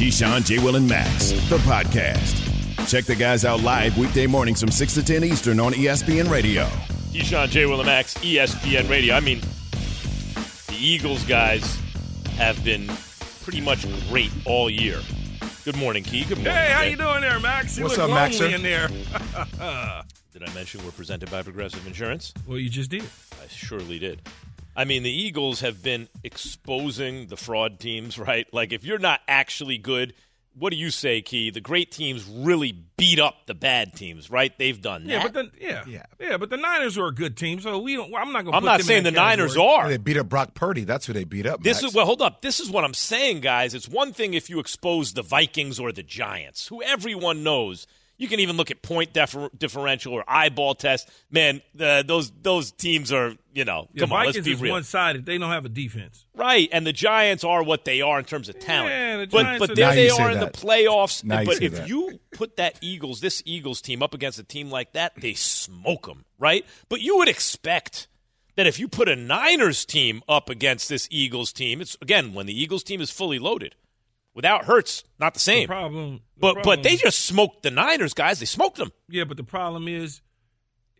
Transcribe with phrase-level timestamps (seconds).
[0.00, 0.58] Keyshawn, J.
[0.60, 2.88] Will, and Max, the podcast.
[2.88, 6.64] Check the guys out live weekday mornings from 6 to 10 Eastern on ESPN Radio.
[7.12, 7.66] Keyshawn, J.
[7.66, 9.14] Will, and Max, ESPN Radio.
[9.14, 9.40] I mean,
[10.68, 11.78] the Eagles guys
[12.38, 12.86] have been
[13.42, 14.98] pretty much great all year.
[15.66, 16.24] Good morning, Key.
[16.24, 16.54] Good morning.
[16.54, 17.76] Hey, how you doing there, Max?
[17.76, 18.56] You What's look up, Max, lonely sir?
[18.56, 18.88] in there.
[20.32, 22.32] Did I mention we're presented by Progressive Insurance?
[22.46, 23.02] well, you just did.
[23.02, 24.22] I surely did.
[24.76, 28.46] I mean, the Eagles have been exposing the fraud teams, right?
[28.52, 30.14] Like, if you're not actually good,
[30.54, 31.50] what do you say, Key?
[31.50, 34.56] The great teams really beat up the bad teams, right?
[34.58, 35.12] They've done that.
[35.12, 36.02] Yeah, but the yeah, Yeah.
[36.18, 38.12] yeah, but the Niners are a good team, so we don't.
[38.14, 38.54] I'm not going.
[38.56, 39.88] I'm not saying the Niners are.
[39.88, 40.84] They beat up Brock Purdy.
[40.84, 41.62] That's who they beat up.
[41.62, 41.90] This Max.
[41.92, 42.42] is well, hold up.
[42.42, 43.74] This is what I'm saying, guys.
[43.74, 47.86] It's one thing if you expose the Vikings or the Giants, who everyone knows.
[48.20, 51.08] You can even look at point differ- differential or eyeball test.
[51.30, 53.88] Man, uh, those those teams are you know.
[53.94, 54.72] The come on, Vikings let's be is real.
[54.74, 55.24] one sided.
[55.24, 56.26] They don't have a defense.
[56.34, 58.90] Right, and the Giants are what they are in terms of talent.
[58.90, 61.24] Yeah, the but Giants but are- there they you say are in the playoffs.
[61.24, 61.88] Now you but say if that.
[61.88, 66.06] you put that Eagles, this Eagles team up against a team like that, they smoke
[66.06, 66.66] them, right?
[66.90, 68.06] But you would expect
[68.56, 72.44] that if you put a Niners team up against this Eagles team, it's again when
[72.44, 73.76] the Eagles team is fully loaded.
[74.34, 75.66] Without Hurts, not the The same.
[75.66, 78.38] problem, the but problem- but they just smoked the Niners, guys.
[78.38, 78.92] They smoked them.
[79.08, 80.20] yeah, but the problem is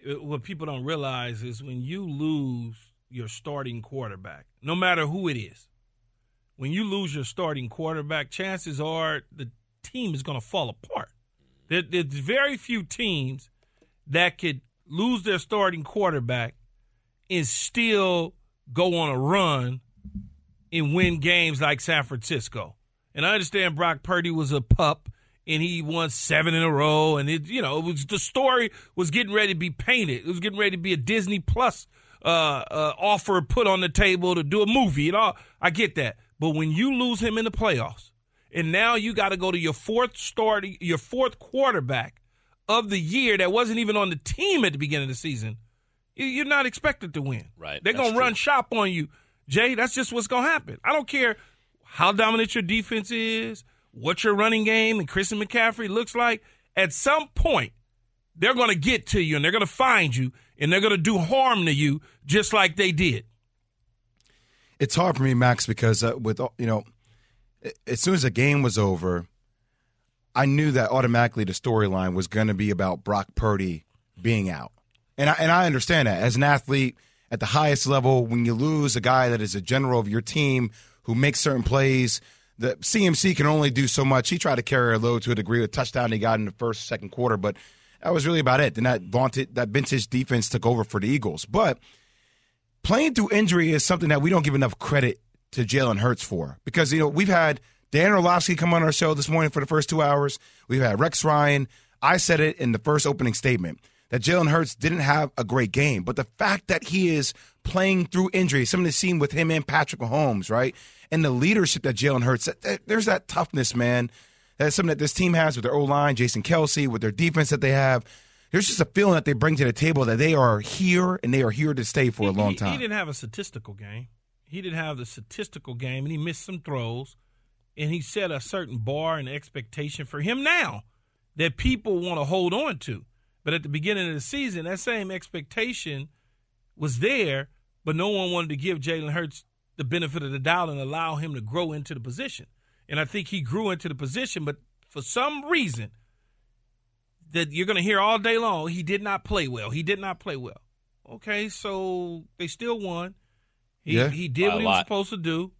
[0.08, 2.76] uh, what people don't realize is when you lose
[3.08, 5.68] your starting quarterback, no matter who it is,
[6.56, 9.50] when you lose your starting quarterback, chances are the
[9.82, 11.10] team is going to fall apart.
[11.68, 13.48] There, there's very few teams
[14.06, 16.54] that could lose their starting quarterback
[17.30, 18.34] and still
[18.72, 19.80] go on a run
[20.72, 22.74] and win games like San Francisco.
[23.20, 25.10] And I understand Brock Purdy was a pup
[25.46, 28.70] and he won seven in a row, and it you know it was the story
[28.96, 30.20] was getting ready to be painted.
[30.22, 31.86] It was getting ready to be a Disney Plus
[32.24, 35.08] uh, uh, offer put on the table to do a movie.
[35.08, 38.10] And all I get that, but when you lose him in the playoffs,
[38.54, 42.22] and now you got to go to your fourth starting, your fourth quarterback
[42.70, 45.58] of the year that wasn't even on the team at the beginning of the season,
[46.16, 47.50] you- you're not expected to win.
[47.58, 49.08] Right, They're gonna run shop on you,
[49.46, 49.74] Jay.
[49.74, 50.78] That's just what's gonna happen.
[50.84, 51.36] I don't care
[51.92, 56.42] how dominant your defense is, what your running game and Christian McCaffrey looks like.
[56.76, 57.72] At some point,
[58.36, 61.66] they're gonna get to you and they're gonna find you and they're gonna do harm
[61.66, 63.24] to you just like they did.
[64.78, 66.84] it's hard for me, Max, because uh, with you know,
[67.86, 69.26] as soon as the game was over,
[70.34, 73.84] I knew that automatically the storyline was going to be about Brock Purdy
[74.20, 74.72] being out,
[75.18, 76.96] and I, and I understand that as an athlete
[77.30, 80.22] at the highest level, when you lose a guy that is a general of your
[80.22, 80.70] team
[81.02, 82.20] who makes certain plays.
[82.58, 84.28] The CMC can only do so much.
[84.28, 85.60] He tried to carry a load to a degree.
[85.60, 87.56] with touchdown he got in the first, second quarter, but
[88.02, 88.74] that was really about it.
[88.74, 91.46] Then that vaunted, that vintage defense took over for the Eagles.
[91.46, 91.78] But
[92.82, 95.20] playing through injury is something that we don't give enough credit
[95.52, 97.60] to Jalen Hurts for because you know we've had
[97.90, 100.38] Dan Orlovsky come on our show this morning for the first two hours.
[100.68, 101.66] We've had Rex Ryan.
[102.02, 105.72] I said it in the first opening statement that Jalen Hurts didn't have a great
[105.72, 109.50] game, but the fact that he is playing through injury, something that's seen with him
[109.50, 110.74] and Patrick Mahomes, right,
[111.10, 112.48] and the leadership that Jalen Hurts,
[112.86, 114.10] there's that toughness, man.
[114.58, 117.48] That's something that this team has with their O line, Jason Kelce, with their defense
[117.50, 118.04] that they have.
[118.50, 121.32] There's just a feeling that they bring to the table that they are here and
[121.32, 122.72] they are here to stay for a He- long he- time.
[122.72, 124.08] He didn't have a statistical game.
[124.44, 127.16] He didn't have the statistical game, and he missed some throws.
[127.76, 130.82] And he set a certain bar and expectation for him now
[131.36, 133.06] that people want to hold on to.
[133.44, 136.08] But at the beginning of the season, that same expectation
[136.80, 137.50] was there,
[137.84, 139.44] but no one wanted to give Jalen Hurts
[139.76, 142.46] the benefit of the doubt and allow him to grow into the position.
[142.88, 144.56] And I think he grew into the position, but
[144.88, 145.90] for some reason
[147.32, 149.70] that you're going to hear all day long, he did not play well.
[149.70, 150.60] He did not play well.
[151.08, 153.14] Okay, so they still won.
[153.84, 154.08] He Yeah.
[154.08, 154.86] he did what he was lot.
[154.86, 155.52] supposed to do,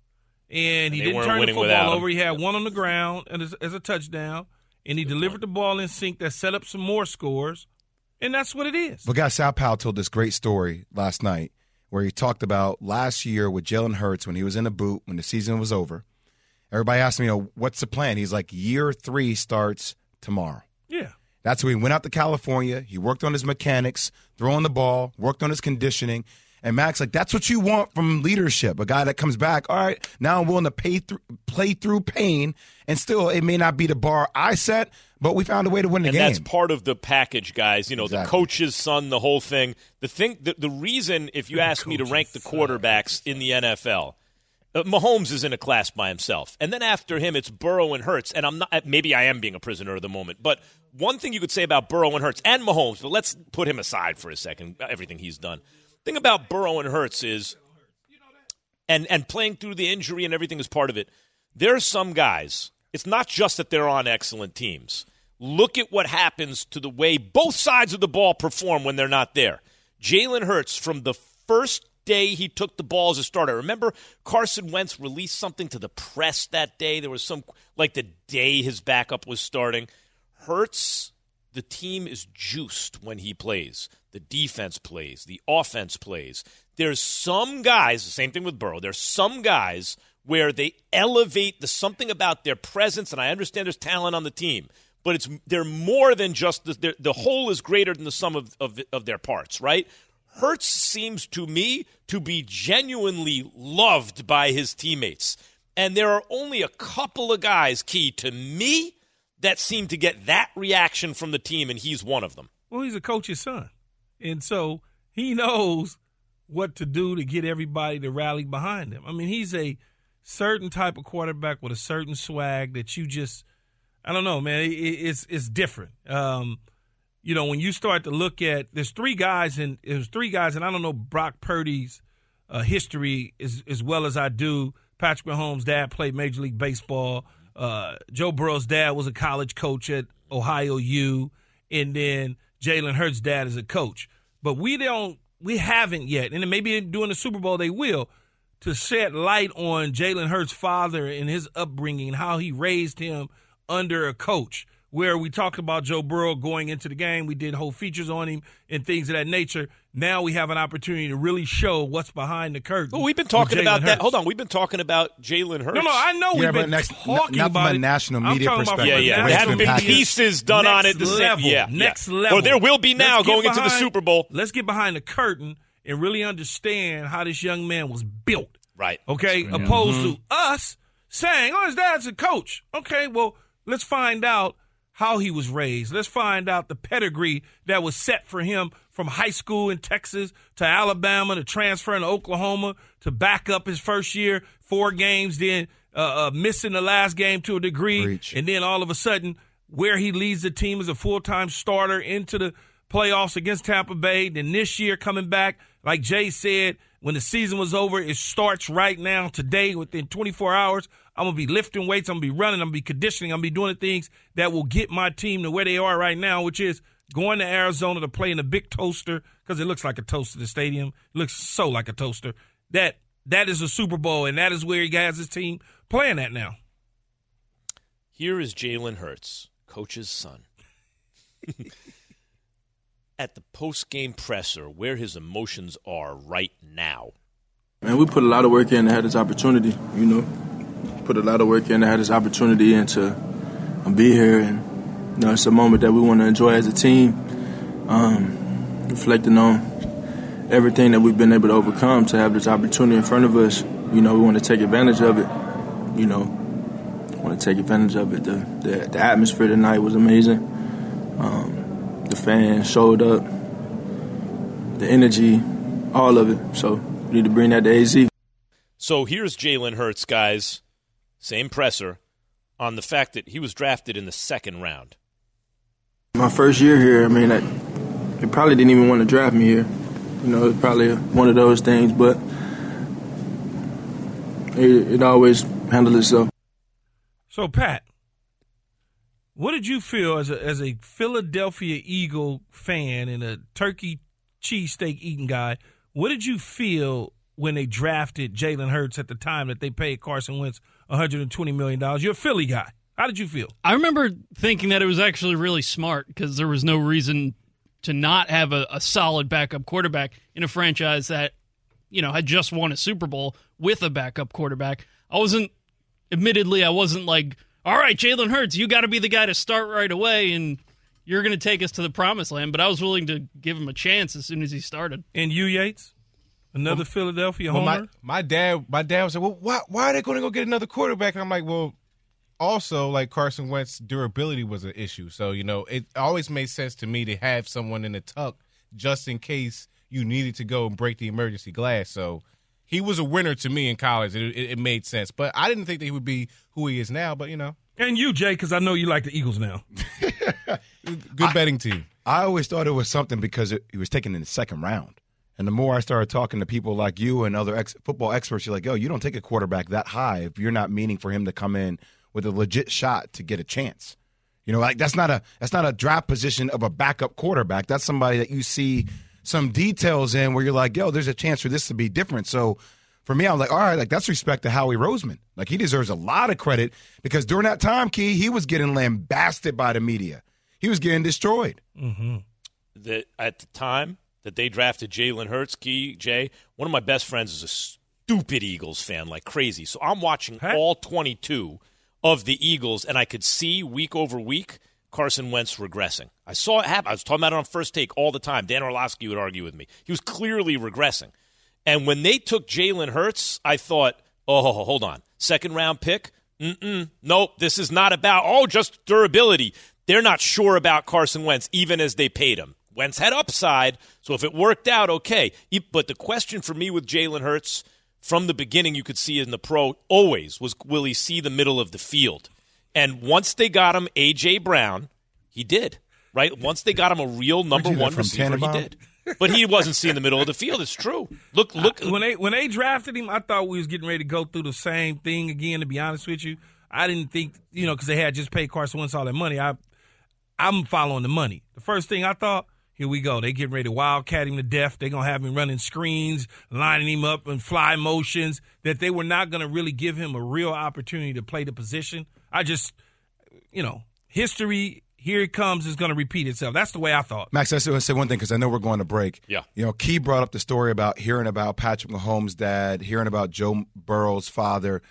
[0.48, 2.08] and, he didn't turn the winning football over.
[2.08, 4.46] He had one on the ground and as, as a touchdown,
[4.86, 7.66] and he delivered the ball in sync that set up some more scores,
[8.20, 9.02] and that's what it is.
[9.04, 11.52] But guys, Sal Powell told this great story last night
[11.88, 15.02] where he talked about last year with Jalen Hurts when he was in the boot
[15.06, 16.04] when the season was over.
[16.72, 18.16] Everybody asked me, you know, what's the plan?
[18.16, 20.62] He's like, year three starts tomorrow.
[20.88, 21.12] yeah,
[21.42, 22.82] That's when he went out to California.
[22.82, 26.24] He worked on his mechanics, throwing the ball, worked on his conditioning.
[26.62, 28.78] And Max, like that's what you want from leadership.
[28.78, 29.64] A guy that comes back.
[29.68, 32.54] All right, now I'm willing to pay through, play through pain,
[32.86, 34.90] and still it may not be the bar I set,
[35.20, 36.20] but we found a way to win the game.
[36.20, 36.40] and game.
[36.42, 37.90] that's part of the package, guys.
[37.90, 39.74] You know, the coach's son, the whole thing.
[40.00, 43.50] The thing, the, the reason, if you ask me to rank the quarterbacks in the
[43.50, 44.14] NFL,
[44.74, 48.04] uh, Mahomes is in a class by himself, and then after him, it's Burrow and
[48.04, 48.32] Hurts.
[48.32, 48.68] And I'm not.
[48.72, 50.60] uh, Maybe I am being a prisoner of the moment, but
[50.96, 53.78] one thing you could say about Burrow and Hurts and Mahomes, but let's put him
[53.78, 54.76] aside for a second.
[54.80, 55.60] Everything he's done.
[56.04, 57.56] Thing about Burrow and Hurts is
[58.88, 61.08] and and playing through the injury and everything is part of it.
[61.54, 62.70] There are some guys.
[62.92, 65.06] It's not just that they're on excellent teams.
[65.38, 69.08] Look at what happens to the way both sides of the ball perform when they're
[69.08, 69.60] not there.
[70.02, 73.56] Jalen Hurts from the first day he took the ball as a starter.
[73.56, 73.94] Remember
[74.24, 77.00] Carson Wentz released something to the press that day.
[77.00, 77.44] There was some
[77.76, 79.88] like the day his backup was starting.
[80.40, 81.12] Hurts
[81.52, 83.88] the team is juiced when he plays.
[84.12, 86.44] The defense plays, the offense plays.
[86.76, 88.80] There's some guys, the same thing with Burrow.
[88.80, 93.76] There's some guys where they elevate the something about their presence, and I understand there's
[93.76, 94.68] talent on the team,
[95.02, 98.54] but it's they're more than just the, the, whole is greater than the sum of,
[98.60, 99.88] of, of their parts, right?
[100.34, 105.36] Hurts seems to me to be genuinely loved by his teammates.
[105.76, 108.94] And there are only a couple of guys, key to me,
[109.40, 112.50] that seem to get that reaction from the team, and he's one of them.
[112.68, 113.70] Well, he's a coach's son.
[114.20, 115.96] And so he knows
[116.46, 119.02] what to do to get everybody to rally behind him.
[119.06, 119.78] I mean, he's a
[120.30, 123.44] certain type of quarterback with a certain swag that you just,
[124.04, 124.62] I don't know, man.
[124.62, 125.92] It, it's it's different.
[126.08, 126.58] Um,
[127.22, 130.56] you know, when you start to look at, there's three guys, and there's three guys,
[130.56, 132.00] and I don't know Brock Purdy's
[132.48, 134.72] uh, history as as well as I do.
[134.98, 137.24] Patrick Mahomes' dad played Major League Baseball.
[137.56, 141.30] Uh, Joe Burrow's dad was a college coach at Ohio U,
[141.70, 144.08] and then Jalen Hurts' dad is a coach.
[144.42, 148.08] But we don't, we haven't yet, and maybe during the Super Bowl they will,
[148.60, 153.28] to shed light on Jalen Hurts' father and his upbringing and how he raised him
[153.68, 154.66] under a coach.
[154.92, 158.26] Where we talked about Joe Burrow going into the game, we did whole features on
[158.26, 159.68] him and things of that nature.
[159.94, 162.90] Now we have an opportunity to really show what's behind the curtain.
[162.92, 164.00] Well, we've been talking Jalen about that.
[164.00, 165.76] Hold on, we've been talking about Jalen Hurts.
[165.76, 167.78] No, no, I know Yeah, we've been next- talking not from about a it.
[167.78, 168.86] national I'm media from perspective.
[168.88, 169.26] Yeah, yeah.
[169.28, 170.98] There haven't been pieces done on it.
[170.98, 172.14] The same, level, yeah, next yeah.
[172.14, 172.38] level.
[172.40, 174.26] Or there will be now Let's get going into the Super Bowl.
[174.32, 175.54] Let's get behind the curtain
[175.84, 178.56] and really understand how this young man was built.
[178.76, 178.98] Right.
[179.08, 180.12] Okay, opposed Mm-hmm.
[180.14, 180.76] to us
[181.08, 183.36] saying, "Oh, his dad's a coach." Okay, well,
[183.66, 184.56] let's find out
[184.92, 185.92] how he was raised.
[185.92, 190.32] Let's find out the pedigree that was set for him from high school in Texas
[190.56, 195.68] to Alabama to transferring to Oklahoma to back up his first year, four games, then
[195.96, 198.34] uh, uh, missing the last game to a degree, Preach.
[198.34, 199.36] and then all of a sudden,
[199.68, 202.52] where he leads the team as a full time starter into the
[202.90, 204.28] playoffs against Tampa Bay.
[204.28, 208.68] Then this year coming back, like Jay said, when the season was over, it starts
[208.68, 210.88] right now, today, within 24 hours.
[211.16, 212.08] I'm going to be lifting weights.
[212.08, 212.60] I'm going to be running.
[212.60, 213.32] I'm going to be conditioning.
[213.32, 215.78] I'm going to be doing the things that will get my team to where they
[215.78, 216.82] are right now, which is
[217.14, 220.38] going to Arizona to play in a big toaster because it looks like a toaster,
[220.38, 220.88] the stadium.
[221.14, 222.34] It looks so like a toaster.
[222.70, 226.18] That That is a Super Bowl, and that is where he has his team playing
[226.18, 226.56] at now.
[228.10, 230.44] Here is Jalen Hurts, coach's son.
[233.20, 237.10] At the post game presser, where his emotions are right now.
[237.82, 241.04] Man, we put a lot of work in to have this opportunity, you know.
[241.04, 243.08] Put a lot of work in to have this opportunity and to
[243.84, 244.40] um, be here.
[244.40, 247.12] And, you know, it's a moment that we want to enjoy as a team.
[247.88, 253.02] Um, reflecting on everything that we've been able to overcome to have this opportunity in
[253.02, 253.60] front of us.
[253.60, 255.98] You know, we want to take advantage of it.
[256.00, 256.20] You know,
[257.18, 258.24] want to take advantage of it.
[258.24, 258.36] The,
[258.66, 260.38] the, the atmosphere tonight was amazing.
[261.18, 261.59] Um,
[262.10, 263.24] the fans showed up.
[264.78, 265.42] The energy,
[265.94, 266.56] all of it.
[266.56, 268.08] So we need to bring that to AZ.
[268.78, 270.62] So here's Jalen Hurts, guys,
[271.18, 271.98] same presser,
[272.58, 274.96] on the fact that he was drafted in the second round.
[276.14, 277.42] My first year here, I mean, that,
[278.20, 279.66] they probably didn't even want to draft me here.
[280.22, 282.16] You know, it's probably one of those things, but
[284.58, 286.30] it, it always handled itself.
[287.28, 287.82] So, Pat,
[289.40, 294.00] what did you feel as a as a Philadelphia Eagle fan and a turkey
[294.42, 295.56] cheesesteak eating guy?
[295.94, 300.02] What did you feel when they drafted Jalen Hurts at the time that they paid
[300.02, 302.02] Carson Wentz 120 million dollars?
[302.02, 302.70] You're a Philly guy.
[302.98, 303.48] How did you feel?
[303.64, 307.34] I remember thinking that it was actually really smart because there was no reason
[307.80, 311.32] to not have a, a solid backup quarterback in a franchise that,
[311.88, 314.86] you know, had just won a Super Bowl with a backup quarterback.
[315.10, 315.50] I wasn't,
[316.12, 319.34] admittedly, I wasn't like, all right, Jalen Hurts, you got to be the guy to
[319.34, 320.58] start right away and
[321.04, 322.52] you're going to take us to the promised land.
[322.52, 325.04] But I was willing to give him a chance as soon as he started.
[325.14, 325.92] And you, Yates?
[326.52, 327.88] Another Philadelphia Well, homer.
[328.02, 330.30] my, my dad, my dad was like, "Well, why, why are they going to go
[330.30, 331.74] get another quarterback?" And I'm like, "Well,
[332.40, 336.74] also like Carson Wentz durability was an issue, so you know it always made sense
[336.76, 338.36] to me to have someone in the tuck
[338.74, 342.22] just in case you needed to go and break the emergency glass." So
[342.70, 344.14] he was a winner to me in college.
[344.14, 346.78] It, it, it made sense, but I didn't think that he would be who he
[346.78, 347.16] is now.
[347.16, 349.64] But you know, and you, Jay, because I know you like the Eagles now.
[351.16, 351.86] good betting team.
[352.06, 355.00] I always thought it was something because it, he was taken in the second round.
[355.36, 358.44] And the more I started talking to people like you and other ex- football experts,
[358.44, 361.10] you're like, yo, you don't take a quarterback that high if you're not meaning for
[361.10, 361.78] him to come in
[362.12, 363.96] with a legit shot to get a chance.
[364.44, 367.66] You know, like that's not a that's not a draft position of a backup quarterback.
[367.66, 368.86] That's somebody that you see
[369.30, 372.26] some details in where you're like, yo, there's a chance for this to be different.
[372.26, 372.58] So
[373.04, 375.18] for me, I'm like, all right, like that's respect to Howie Roseman.
[375.36, 376.72] Like he deserves a lot of credit
[377.02, 380.22] because during that time, Key, he was getting lambasted by the media.
[380.58, 381.60] He was getting destroyed.
[381.80, 382.18] Mm-hmm.
[382.76, 387.06] That at the time that they drafted Jalen Hurts, Key Jay, one of my best
[387.06, 389.64] friends is a stupid Eagles fan, like crazy.
[389.64, 390.54] So I'm watching Hey.
[390.54, 391.58] all 22
[392.02, 394.58] of the Eagles, and I could see week over week
[394.90, 396.10] Carson Wentz regressing.
[396.26, 396.88] I saw it happen.
[396.88, 398.46] I was talking about it on first take all the time.
[398.46, 399.66] Dan Orlovsky would argue with me.
[399.84, 401.10] He was clearly regressing.
[401.66, 405.02] And when they took Jalen Hurts, I thought, oh, hold on.
[405.18, 406.10] Second round pick?
[406.40, 406.90] Mm-mm.
[407.02, 409.54] Nope, this is not about, oh, just durability.
[409.86, 412.54] They're not sure about Carson Wentz, even as they paid him.
[412.74, 415.32] Wentz had upside, so if it worked out, okay.
[415.70, 417.62] But the question for me with Jalen Hurts
[418.00, 421.28] from the beginning, you could see in the pro always was will he see the
[421.28, 422.30] middle of the field?
[422.74, 424.38] And once they got him A.J.
[424.38, 424.88] Brown,
[425.28, 425.78] he did.
[426.12, 426.36] Right?
[426.38, 428.76] Once they got him a real number one from receiver, he did.
[429.18, 430.60] But he wasn't seeing the middle of the field.
[430.60, 431.08] It's true.
[431.32, 431.80] Look, look.
[431.80, 434.44] when they when they drafted him, I thought we was getting ready to go through
[434.44, 435.60] the same thing again.
[435.60, 436.36] To be honest with you,
[436.70, 439.40] I didn't think you know because they had just paid Carson Wentz all that money.
[439.40, 439.54] I
[440.38, 441.42] I'm following the money.
[441.54, 443.20] The first thing I thought, here we go.
[443.20, 444.76] They getting ready to wildcat him to death.
[444.78, 448.40] They gonna have him running screens, lining him up in fly motions.
[448.64, 452.06] That they were not gonna really give him a real opportunity to play the position.
[452.32, 452.72] I just,
[453.52, 454.82] you know, history.
[455.02, 456.52] Here it comes is going to repeat itself.
[456.52, 457.32] That's the way I thought.
[457.32, 459.22] Max, I just want to say one thing because I know we're going to break.
[459.26, 459.44] Yeah.
[459.54, 463.30] You know, Key brought up the story about hearing about Patrick Mahomes' dad, hearing about
[463.30, 464.82] Joe Burrow's father.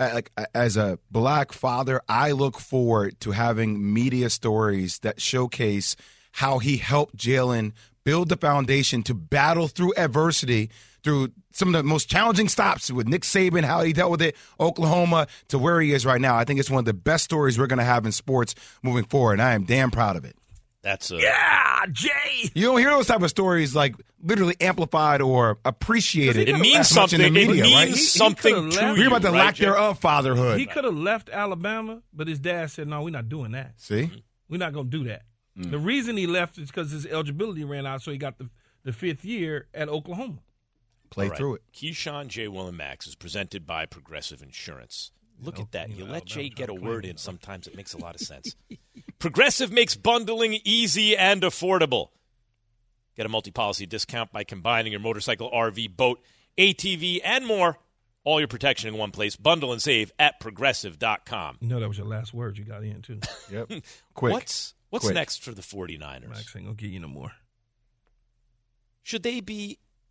[0.00, 5.96] Uh, Like as a black father, I look forward to having media stories that showcase
[6.32, 7.72] how he helped Jalen
[8.04, 10.70] build the foundation to battle through adversity,
[11.02, 14.36] through some of the most challenging stops with Nick Saban, how he dealt with it,
[14.60, 16.36] Oklahoma, to where he is right now.
[16.36, 19.04] I think it's one of the best stories we're going to have in sports moving
[19.04, 20.36] forward, and I am damn proud of it.
[20.82, 22.50] That's a Yeah, Jay.
[22.54, 26.48] You don't hear those type of stories like literally amplified or appreciated.
[26.48, 27.32] It means as much in something.
[27.34, 27.88] the media, it means right?
[27.88, 29.02] He- he something could've to left- you.
[29.02, 29.64] Hear about the right, lack Jay?
[29.66, 30.58] thereof fatherhood.
[30.58, 33.74] He could have left Alabama, but his dad said, "No, we're not doing that.
[33.76, 34.10] See,
[34.48, 35.22] We're not going to do that."
[35.56, 35.70] Mm.
[35.70, 38.48] The reason he left is because his eligibility ran out, so he got the
[38.84, 40.38] the fifth year at Oklahoma.
[41.12, 41.38] Play All right.
[41.38, 41.62] through it.
[41.74, 42.48] Keyshawn J.
[42.48, 45.10] Will and Max is presented by Progressive Insurance.
[45.40, 45.88] Look know, at that.
[45.90, 47.16] you You know, let Jay get a word in.
[47.16, 48.54] Sometimes it makes a lot of sense.
[49.18, 52.08] Progressive makes bundling easy and affordable.
[53.16, 56.20] Get a multi policy discount by combining your motorcycle, RV, boat,
[56.56, 57.78] ATV, and more.
[58.24, 59.34] All your protection in one place.
[59.34, 61.58] Bundle and save at progressive.com.
[61.60, 63.18] You know that was your last word you got in too.
[63.50, 63.82] Yep.
[64.14, 64.32] Quick.
[64.32, 65.14] What's, what's Quick.
[65.16, 66.28] next for the 49ers?
[66.28, 67.32] Max ain't gonna give you no more.
[69.02, 69.78] Should they be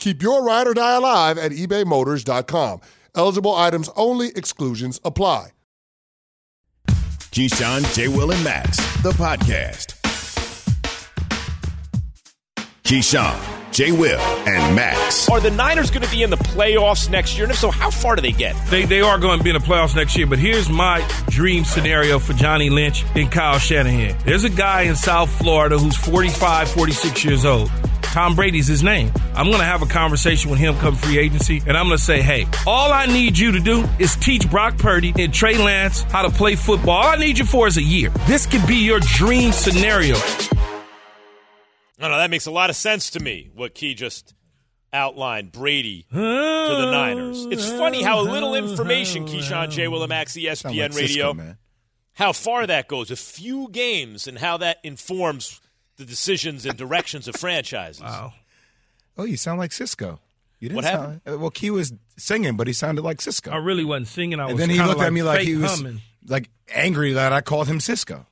[0.00, 2.80] Keep your ride or die alive at ebaymotors.com.
[3.14, 5.50] Eligible items only, exclusions apply.
[6.88, 8.08] Keyshawn, J.
[8.08, 9.99] Will, and Max, the podcast.
[12.90, 13.92] Keyshawn, J.
[13.92, 15.28] Will, and Max.
[15.28, 17.44] Are the Niners going to be in the playoffs next year?
[17.44, 18.56] And if so, how far do they get?
[18.66, 21.64] They, they are going to be in the playoffs next year, but here's my dream
[21.64, 24.16] scenario for Johnny Lynch and Kyle Shanahan.
[24.24, 27.70] There's a guy in South Florida who's 45, 46 years old.
[28.02, 29.12] Tom Brady's his name.
[29.36, 32.02] I'm going to have a conversation with him come free agency, and I'm going to
[32.02, 36.02] say, hey, all I need you to do is teach Brock Purdy and Trey Lance
[36.02, 36.96] how to play football.
[36.96, 38.10] All I need you for is a year.
[38.26, 40.16] This could be your dream scenario.
[42.00, 44.34] No, no, that makes a lot of sense to me, what Key just
[44.92, 45.52] outlined.
[45.52, 47.46] Brady to the Niners.
[47.50, 49.84] It's funny how a little information, Keyshawn J.
[49.84, 51.58] Willimax, ESPN Sound like Radio, Sisqo, man.
[52.14, 53.10] how far that goes.
[53.10, 55.60] A few games and how that informs
[55.96, 58.02] the decisions and directions of franchises.
[58.02, 58.32] Wow.
[59.18, 60.18] Oh, you sound like Sisqo.
[60.58, 63.52] You didn't What sound, uh, Well, Key was singing, but he sounded like Sisqo.
[63.52, 64.40] I really wasn't singing.
[64.40, 66.00] I was and then he kinda looked at me like he was humming.
[66.26, 68.24] like angry that I called him Sisqo.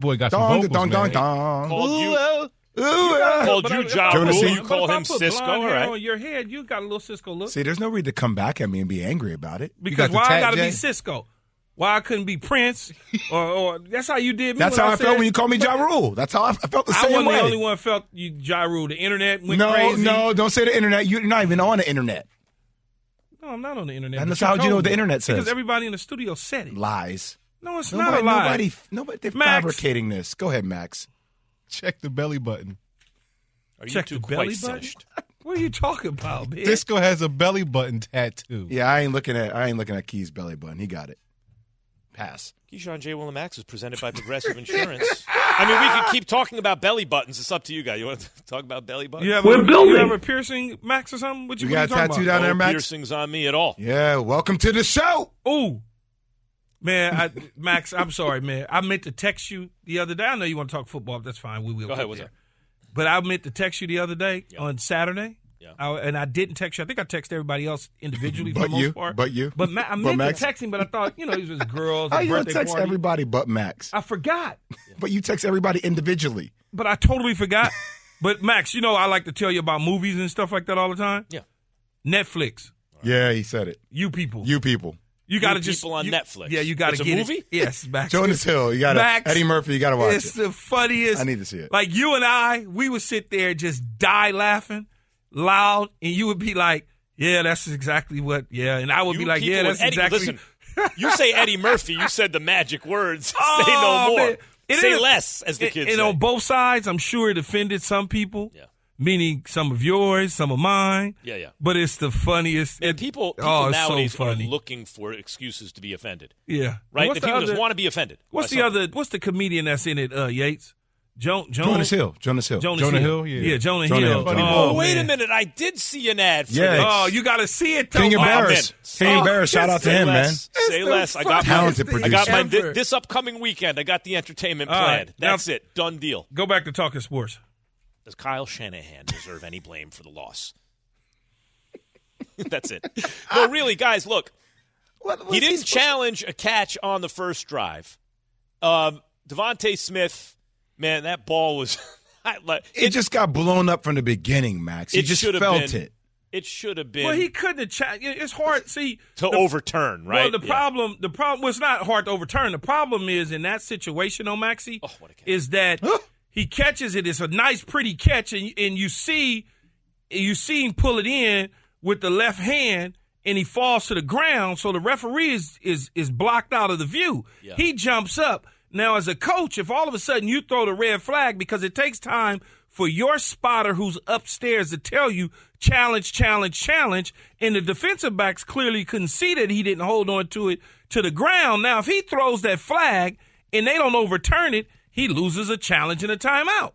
[0.00, 1.12] Boy, got some Dong, vocals, dong, dong, man.
[1.12, 1.68] dong.
[1.68, 2.48] Called you, Ooh, uh.
[2.80, 4.40] Called But I- you if Ja I- Jonah Rule.
[4.40, 4.48] C.
[4.54, 5.40] You call but if I him Sisqo.
[5.48, 5.86] All right.
[5.86, 7.50] All on your head, you got a little Sisqo look.
[7.50, 9.72] See, there's no reason to come back at me and be angry about it.
[9.82, 11.24] Because got the why I got to be Sisqo?
[11.74, 12.92] Why I couldn't be Prince?
[13.32, 14.58] or, or that's how you did me.
[14.58, 16.10] That's when how I, said, felt when you called me Ja Rule.
[16.12, 17.36] That's how I, I felt the I same wasn't way.
[17.36, 18.88] the only one felt you Ja Rule.
[18.88, 20.02] The internet went no, crazy.
[20.02, 21.06] no, don't say the internet.
[21.06, 22.26] You're not even on the internet.
[23.40, 24.20] no, I'm not on the internet.
[24.20, 25.36] And that's how you know what the internet says.
[25.36, 26.76] Because everybody in the studio said it.
[26.76, 27.38] Lies.
[27.62, 28.44] No, it's Nobody, not a lie.
[28.44, 29.48] nobody, nobody, they're Max.
[29.50, 30.34] fabricating this.
[30.34, 31.06] Go ahead, Max.
[31.68, 32.78] Check the belly button.
[33.80, 34.76] Are you Check two the belly button.
[34.76, 35.06] finished?
[35.44, 36.62] What are you talking about, man?
[36.62, 38.66] Disco has a belly button tattoo.
[38.68, 40.78] Yeah, I ain't looking at I ain't looking at Key's belly button.
[40.78, 41.18] He got it.
[42.12, 42.52] Pass.
[42.70, 43.12] Keyshawn J.
[43.12, 45.24] Willimax is presented by Progressive Insurance.
[45.26, 47.40] I mean, we could keep talking about belly buttons.
[47.40, 47.98] It's up to you guys.
[47.98, 49.26] You want to talk about belly buttons?
[49.26, 51.48] you have a, You have a piercing, Max, or something?
[51.48, 52.32] What you, You what got a you talking tattoo about?
[52.34, 52.72] down there, Max?
[52.72, 53.74] piercings on me at all.
[53.78, 55.30] Yeah, welcome to the show.
[55.48, 55.80] Ooh.
[56.80, 58.66] Man, I, Max, I'm sorry, man.
[58.70, 60.24] I meant to text you the other day.
[60.24, 61.18] I know you want to talk football.
[61.18, 61.64] But that's fine.
[61.64, 61.88] We will.
[61.88, 62.28] Go ahead, what's up?
[62.94, 65.38] But I meant to text you the other day on Saturday.
[65.60, 65.72] Yeah.
[65.76, 66.84] I, and I didn't text you.
[66.84, 69.16] I think I texted everybody else individually for But the most you, part.
[69.16, 69.52] but you.
[69.56, 70.38] But Ma- I But meant Max.
[70.38, 72.12] to text him, but I thought, you know, these was girls.
[72.12, 72.82] How a you gonna birthday text party.
[72.84, 73.92] everybody but Max?
[73.92, 74.58] I forgot.
[75.00, 76.52] But you text everybody individually.
[76.72, 77.72] But I totally forgot.
[78.22, 80.78] but Max, you know, I like to tell you about movies and stuff like that
[80.78, 81.26] all the time.
[81.28, 81.40] Yeah.
[82.06, 82.70] Netflix.
[83.02, 83.78] Yeah, he said it.
[83.90, 84.44] You people.
[84.46, 84.96] You people.
[85.28, 86.50] You got to just people on you- Netflix.
[86.50, 87.34] Yeah, you got It's to a get movie?
[87.34, 87.46] It.
[87.52, 88.10] Yes, Max.
[88.12, 88.72] Jonas Hill.
[88.74, 89.74] You got to Max, Eddie Murphy.
[89.74, 90.42] You got to watch It's it.
[90.42, 91.20] the funniest.
[91.20, 91.70] I need to see it.
[91.70, 94.86] Like you and I, we would sit there just die laughing
[95.30, 96.86] loud, and you would be like,
[97.16, 100.18] "Yeah, that's exactly what." Yeah, and I would You be like, "Yeah, that's Eddie, exactly."
[100.18, 100.40] Listen,
[100.96, 103.26] you say Eddie Murphy, you said the magic words.
[103.30, 104.26] say Oh, no more.
[104.28, 104.36] man.
[104.68, 106.02] It say is- less, as the and- kids and say.
[106.08, 108.52] on both sides, I'm sure it offended some people.
[108.54, 108.64] Yeah.
[109.00, 111.14] Meaning some of yours, some of mine.
[111.22, 111.50] Yeah, yeah.
[111.60, 112.82] But it's the funniest.
[112.82, 114.46] And people, people oh, nowadays so funny.
[114.46, 116.78] are looking for excuses to be offended, yeah.
[116.92, 117.06] right?
[117.06, 118.18] What's the the people just other- want to be offended.
[118.30, 118.82] What's the something.
[118.82, 118.92] other?
[118.92, 120.12] What's the comedian that's in it?
[120.12, 120.74] Uh, Yates,
[121.16, 122.14] jo- Jonas, Jonas Hill.
[122.18, 122.58] Jonas Hill.
[122.58, 123.22] Jonas Jonah Hill.
[123.22, 123.56] Hill, yeah.
[123.58, 124.24] Jonah, Jonah Hill.
[124.26, 124.34] Hill.
[124.36, 125.30] Oh, Oh, wait a minute!
[125.30, 126.70] I did see an ad for Yeah.
[126.72, 126.84] this.
[126.84, 127.92] Oh, you got to see it.
[127.92, 128.00] Though.
[128.00, 128.74] King Oh, Embarrassed.
[128.98, 129.52] King Oh, Embarrassed.
[129.52, 130.14] Shout out to Say him, man.
[130.24, 130.50] less.
[130.54, 131.14] Say less.
[131.14, 132.72] I got my, Talented I got my producer.
[132.72, 133.78] this upcoming weekend.
[133.78, 135.08] I got the entertainment All planned.
[135.10, 135.20] right.
[135.20, 135.72] Now- That's it.
[135.74, 136.26] Done deal.
[136.34, 137.38] Go back to talking sports.
[138.08, 140.54] Does Kyle Shanahan deserve any blame for the loss?
[142.38, 142.82] That's it.
[143.34, 144.06] No, really, guys.
[144.06, 144.32] Look,
[145.00, 147.98] What- he didn't supposed- challenge a catch on the first drive.
[148.62, 150.34] Um, DeVonta Smith,
[150.78, 151.76] man, that ball was.
[152.24, 154.94] I, like, It just got blown up from the beginning, Max.
[154.94, 155.92] He It just should have felt been- it.
[156.32, 157.68] it should have been Well, he couldn't have.
[157.68, 158.70] Cha- it's hard.
[158.70, 160.32] See, to the- overturn, right?
[160.32, 160.50] Well, the Yeah.
[160.54, 162.52] problem, the problem was not hard to overturn.
[162.52, 165.28] The problem is in that situation, on Maxie, Oh, what a catch.
[165.28, 165.82] is that
[166.30, 167.06] he catches it.
[167.06, 169.46] It's a nice, pretty catch, and and you see,
[170.10, 171.50] you see him pull it in
[171.82, 174.58] with the left hand, and he falls to the ground.
[174.58, 177.24] So the referee is is is blocked out of the view.
[177.42, 177.54] Yeah.
[177.56, 178.46] He jumps up.
[178.70, 181.62] Now, as a coach, if all of a sudden you throw the red flag because
[181.62, 187.56] it takes time for your spotter who's upstairs to tell you challenge, challenge, challenge, and
[187.56, 190.60] the defensive backs clearly couldn't see that he didn't hold on to it
[190.90, 191.62] to the ground.
[191.62, 193.18] Now, if he throws that flag
[193.52, 196.72] and they don't overturn it, he loses a challenge and a timeout.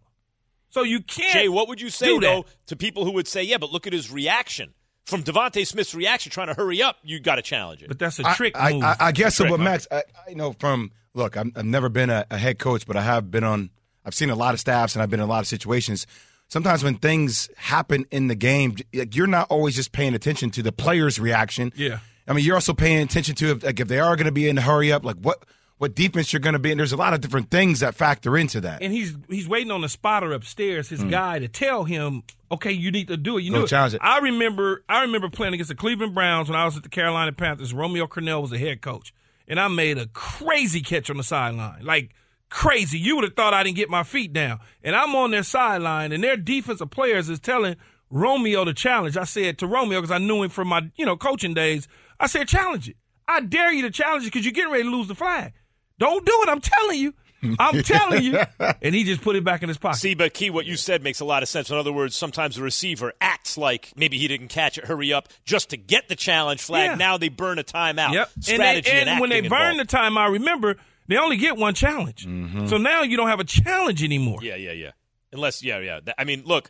[0.69, 1.33] So you can't.
[1.33, 3.93] Jay, what would you say though to people who would say, "Yeah, but look at
[3.93, 4.73] his reaction
[5.05, 6.97] from DeVonta Smith's reaction, trying to hurry up.
[7.03, 8.83] You got to challenge it." But that's a I- trick I, move.
[8.83, 9.63] I, I guess so, Trick, but?
[9.63, 12.95] Max, I, I know from look, I'm, I've never been a, a head coach, but
[12.95, 13.69] I have been on.
[14.05, 16.07] I've seen a lot of staffs, and I've been in a lot of situations.
[16.49, 20.61] Sometimes when things happen in the game, like, you're not always just paying attention to
[20.61, 21.71] the player's reaction.
[21.75, 21.99] Yeah.
[22.27, 24.47] I mean, you're also paying attention to if, like if they are going to be
[24.47, 25.43] in a hurry up, like what
[25.83, 26.77] what defense you're going to be in.
[26.77, 28.81] There's a lot of different things that factor into that.
[28.81, 31.09] and he's he's waiting on the spotter upstairs, his hmm.
[31.09, 33.41] guy, to tell him, okay, you need to do it.
[33.41, 33.51] You.
[33.51, 33.99] Know, challenge it.
[34.01, 37.33] I remember I remember playing against the Cleveland Browns when I was at the Carolina
[37.33, 37.73] Panthers.
[37.73, 39.13] Romeo Crennel was the head coach,
[39.45, 41.83] and I made a crazy catch on the sideline.
[41.83, 42.11] Like
[42.49, 42.97] crazy.
[42.97, 44.59] You would have thought I didn't get my feet down.
[44.83, 47.75] And I'm on their sideline, and their defensive players is telling
[48.09, 49.17] Romeo to challenge.
[49.17, 52.27] I said to Romeo, because I knew him from my, you know, coaching days, I
[52.27, 52.95] said, challenge it.
[53.27, 55.53] I dare you to challenge it because you're getting ready to lose the flag.
[55.99, 56.49] Don't do it.
[56.49, 57.13] I'm telling you.
[57.59, 58.39] I'm telling you.
[58.81, 59.97] And he just put it back in his pocket.
[59.97, 61.69] See, but Key, what you said makes a lot of sense.
[61.69, 65.27] In other words, sometimes the receiver acts like maybe he didn't catch it, hurry up,
[65.45, 66.91] just to get the challenge flag.
[66.91, 66.95] Yeah.
[66.95, 68.13] Now they burn a timeout.
[68.13, 68.31] Yep.
[68.39, 69.89] Strategy and, they, and when they acting burn involved.
[69.89, 70.77] the timeout, remember,
[71.07, 72.25] they only get one challenge.
[72.25, 72.67] Mm-hmm.
[72.67, 74.39] So now you don't have a challenge anymore.
[74.41, 74.91] Yeah, yeah, yeah.
[75.31, 75.99] Unless, yeah, yeah.
[76.17, 76.69] I mean, look,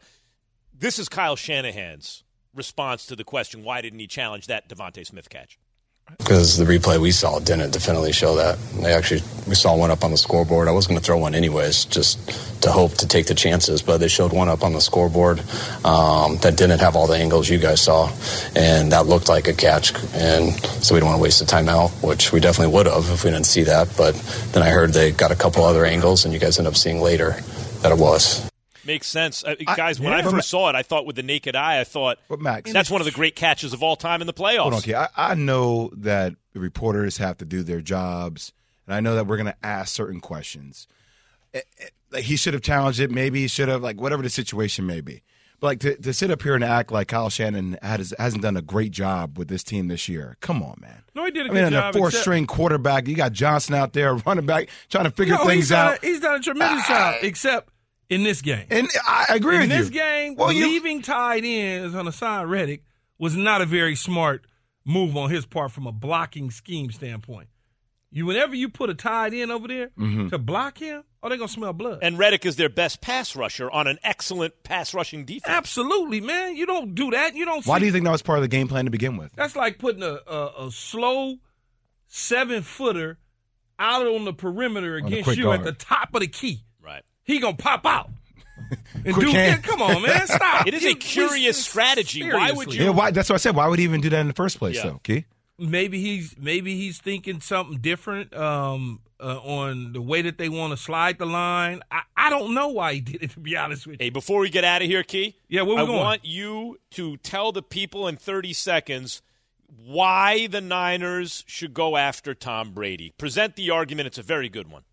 [0.77, 5.29] this is Kyle Shanahan's response to the question: Why didn't he challenge that DeVonta Smith
[5.29, 5.57] catch?
[6.23, 8.57] Because the replay we saw didn't definitely show that.
[8.81, 10.67] They actually we saw one up on the scoreboard.
[10.67, 13.97] I was going to throw one anyways, just to hope to take the chances, but
[13.97, 15.39] they showed one up on the scoreboard
[15.83, 18.09] um, that didn't have all the angles you guys saw,
[18.55, 19.93] and that looked like a catch.
[20.13, 23.25] And so we don't want to waste the timeout, which we definitely would have if
[23.25, 23.93] we didn't see that.
[23.97, 24.15] But
[24.53, 27.01] then I heard they got a couple other angles, and you guys end up seeing
[27.01, 27.35] later
[27.81, 28.49] that it was.
[28.85, 29.99] Makes sense, uh, guys.
[29.99, 30.29] When I yeah.
[30.29, 32.99] first saw it, I thought with the naked eye, I thought But Max, that's one
[33.01, 34.61] of the great catches of all time in the playoffs.
[34.61, 34.95] Hold on, Key.
[34.95, 38.51] I, I know that reporters have to do their jobs,
[38.85, 40.87] and I know that we're going to ask certain questions.
[41.53, 43.09] Eh, eh, Like he should have challenged it.
[43.09, 45.21] Maybe he should have, like whatever the situation may be.
[45.59, 48.57] But like to, to sit up here and act like Kyle Shanahan has, hasn't done
[48.57, 50.35] a great job with this team this year.
[50.41, 51.03] Come on, man.
[51.15, 51.95] No, he did a I good mean, job.
[51.95, 53.07] a four except- string quarterback.
[53.07, 56.03] You got Johnson out there, running back, trying to figure No, things he's out.
[56.03, 57.69] A, he's done a tremendous job, except
[58.13, 58.65] in this game.
[58.69, 59.75] and I agree in with you.
[59.75, 62.83] In this game, Well, you- leaving tight ends on Haason Reddick
[63.17, 64.45] was not a very smart
[64.85, 67.47] move on his part from a blocking scheme standpoint.
[68.11, 70.27] You whenever you put a tight end over there Mm-hmm.
[70.29, 71.99] to block him, oh, they're gonna smell blood.
[72.03, 75.45] And Reddick is their best pass rusher on an excellent pass rushing defense.
[75.47, 76.55] Absolutely, man.
[76.55, 77.33] You don't do that.
[77.35, 77.65] You don't.
[77.65, 79.31] Why see- do you think that was part of the game plan to begin with?
[79.35, 81.37] That's like putting a, a, a slow
[82.07, 83.17] seven footer
[83.79, 86.63] out on the perimeter against quick you at the top of the key.
[87.27, 87.33] Right.
[87.35, 88.09] He gonna pop out.
[89.05, 90.65] And Quick do, yeah, come on, man, stop.
[90.67, 92.23] It is a You- we- curious strategy.
[92.31, 93.11] Why would you- Yeah, why?
[93.11, 93.55] That's what I said.
[93.55, 94.83] Why would he even do that in the first place, Yeah.
[94.91, 94.99] though?
[95.03, 95.25] Key?
[95.59, 100.71] maybe he's maybe he's thinking something different um, uh, on the way that they want
[100.71, 101.81] to slide the line.
[101.91, 103.31] I, I don't know why he did it.
[103.31, 105.35] To be honest with you, Hey, before we get out of here, Key.
[105.49, 105.97] Yeah, where we I going?
[105.99, 109.21] want you to tell the people in 30 seconds
[109.67, 113.13] why the Niners should go after Tom Brady.
[113.17, 114.07] Present the argument.
[114.07, 114.83] It's a very good one.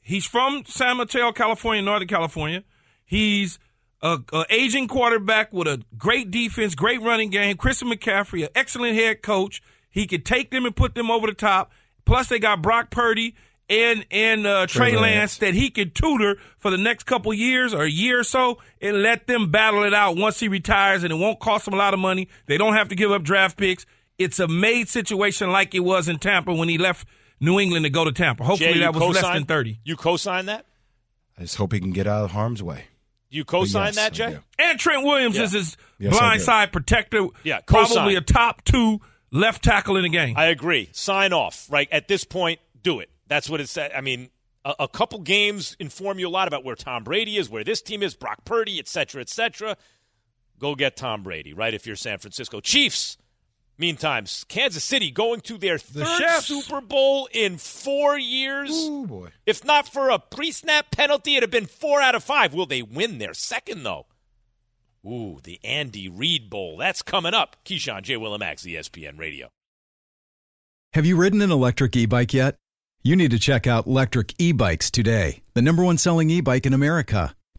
[0.00, 2.64] He's from San Mateo, California, Northern California.
[3.04, 3.58] He's
[4.02, 7.56] a, a aging quarterback with a great defense, great running game.
[7.56, 9.62] Christian McCaffrey, an excellent head coach.
[9.90, 11.72] He could take them and put them over the top.
[12.04, 13.34] Plus, they got Brock Purdy
[13.68, 15.02] and and uh, Trey, Trey Lance.
[15.02, 15.38] Lance.
[15.38, 19.02] that he could tutor for the next couple years or a year or so, and
[19.02, 21.94] let them battle it out once he retires, and it won't cost them a lot
[21.94, 22.28] of money.
[22.46, 23.86] They don't have to give up draft picks.
[24.18, 27.06] It's a made situation like it was in Tampa when he left
[27.40, 28.44] New England to go to Tampa.
[28.44, 29.78] Hopefully, Jay, that was less co-sign- than thirty.
[29.84, 30.66] You co-sign that?
[31.38, 32.84] I just hope he can get out of harm's way.
[33.30, 34.38] You co-sign Yes, that, I Jay?
[34.58, 35.44] And Trent Williams Yeah.
[35.44, 36.42] is his Yes, I do.
[36.44, 37.26] blindside protector.
[37.44, 37.94] Yeah, co-sign.
[37.94, 39.00] probably a top two
[39.30, 40.36] left tackle in the game.
[40.36, 40.88] I agree.
[40.92, 41.66] Sign off.
[41.70, 43.08] Right at this point, do it.
[43.28, 43.92] That's what it said.
[43.96, 44.30] I mean,
[44.64, 47.80] a, a couple games inform you a lot about where Tom Brady is, where this
[47.80, 49.76] team is, Brock Purdy, et cetera, et cetera.
[50.58, 51.72] Go get Tom Brady, right?
[51.72, 53.16] If you're San Francisco Chiefs.
[53.80, 56.46] Meantime, Kansas City going to their The third Chefs.
[56.46, 58.70] Super Bowl in four years.
[58.72, 59.30] Oh boy.
[59.46, 62.54] If not for a pre-snap penalty, it'd have been four out of five.
[62.54, 64.06] Will they win their second though?
[65.04, 66.76] Ooh, the Andy Reid Bowl.
[66.76, 67.56] That's coming up.
[67.64, 68.16] Keyshawn J.
[68.16, 69.48] Willimax, ESPN Radio.
[70.92, 72.56] Have you ridden an electric e bike yet?
[73.02, 76.66] You need to check out Lectric E Bikes today, the number one selling e bike
[76.66, 77.34] in America.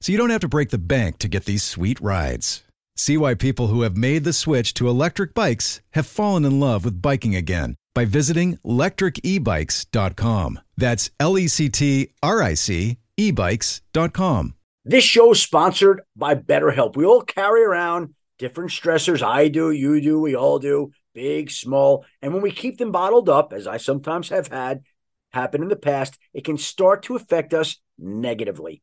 [0.00, 2.64] so you don't have to break the bank to get these sweet rides.
[2.96, 6.84] See why people who have made the switch to electric bikes have fallen in love
[6.84, 10.60] with biking again by visiting lectricebikes.com.
[10.76, 14.54] That's L E C T R I C ebikes.com.
[14.84, 16.96] This show is sponsored by BetterHelp.
[16.96, 19.22] We all carry around different stressors.
[19.22, 22.06] I do, you do, we all do, big, small.
[22.22, 24.82] And when we keep them bottled up, as I sometimes have had
[25.32, 28.82] happen in the past, it can start to affect us negatively.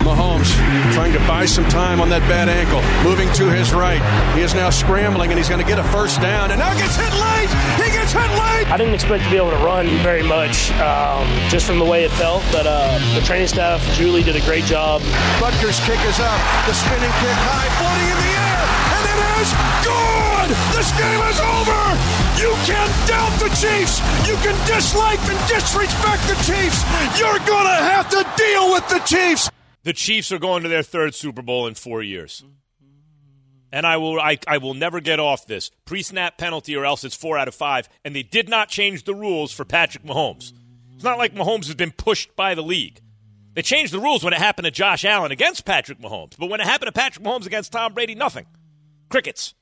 [0.00, 0.48] Mahomes
[0.94, 4.00] trying to buy some time on that bad ankle, moving to his right.
[4.34, 6.96] He is now scrambling and he's going to get a first down and now gets
[6.96, 7.50] hit late.
[7.76, 8.66] He gets hit late.
[8.72, 12.04] I didn't expect to be able to run very much um, just from the way
[12.04, 15.04] it felt, but uh, the training staff, Julie, did a great job.
[15.38, 16.40] Butker's kick is up.
[16.64, 18.62] The spinning kick high, floating in the air,
[18.96, 19.48] and it is
[19.84, 20.48] good.
[20.74, 21.80] This game is over.
[22.40, 24.00] You can doubt the Chiefs.
[24.24, 26.80] You can dislike and disrespect the Chiefs.
[27.20, 29.50] You're going to have to deal with the Chiefs.
[29.82, 32.44] The Chiefs are going to their third Super Bowl in four years.
[33.72, 35.70] And I will I, I will never get off this.
[35.84, 37.88] Pre snap penalty or else it's four out of five.
[38.04, 40.52] And they did not change the rules for Patrick Mahomes.
[40.94, 43.00] It's not like Mahomes has been pushed by the league.
[43.54, 46.36] They changed the rules when it happened to Josh Allen against Patrick Mahomes.
[46.38, 48.46] But when it happened to Patrick Mahomes against Tom Brady, nothing.
[49.08, 49.54] Crickets.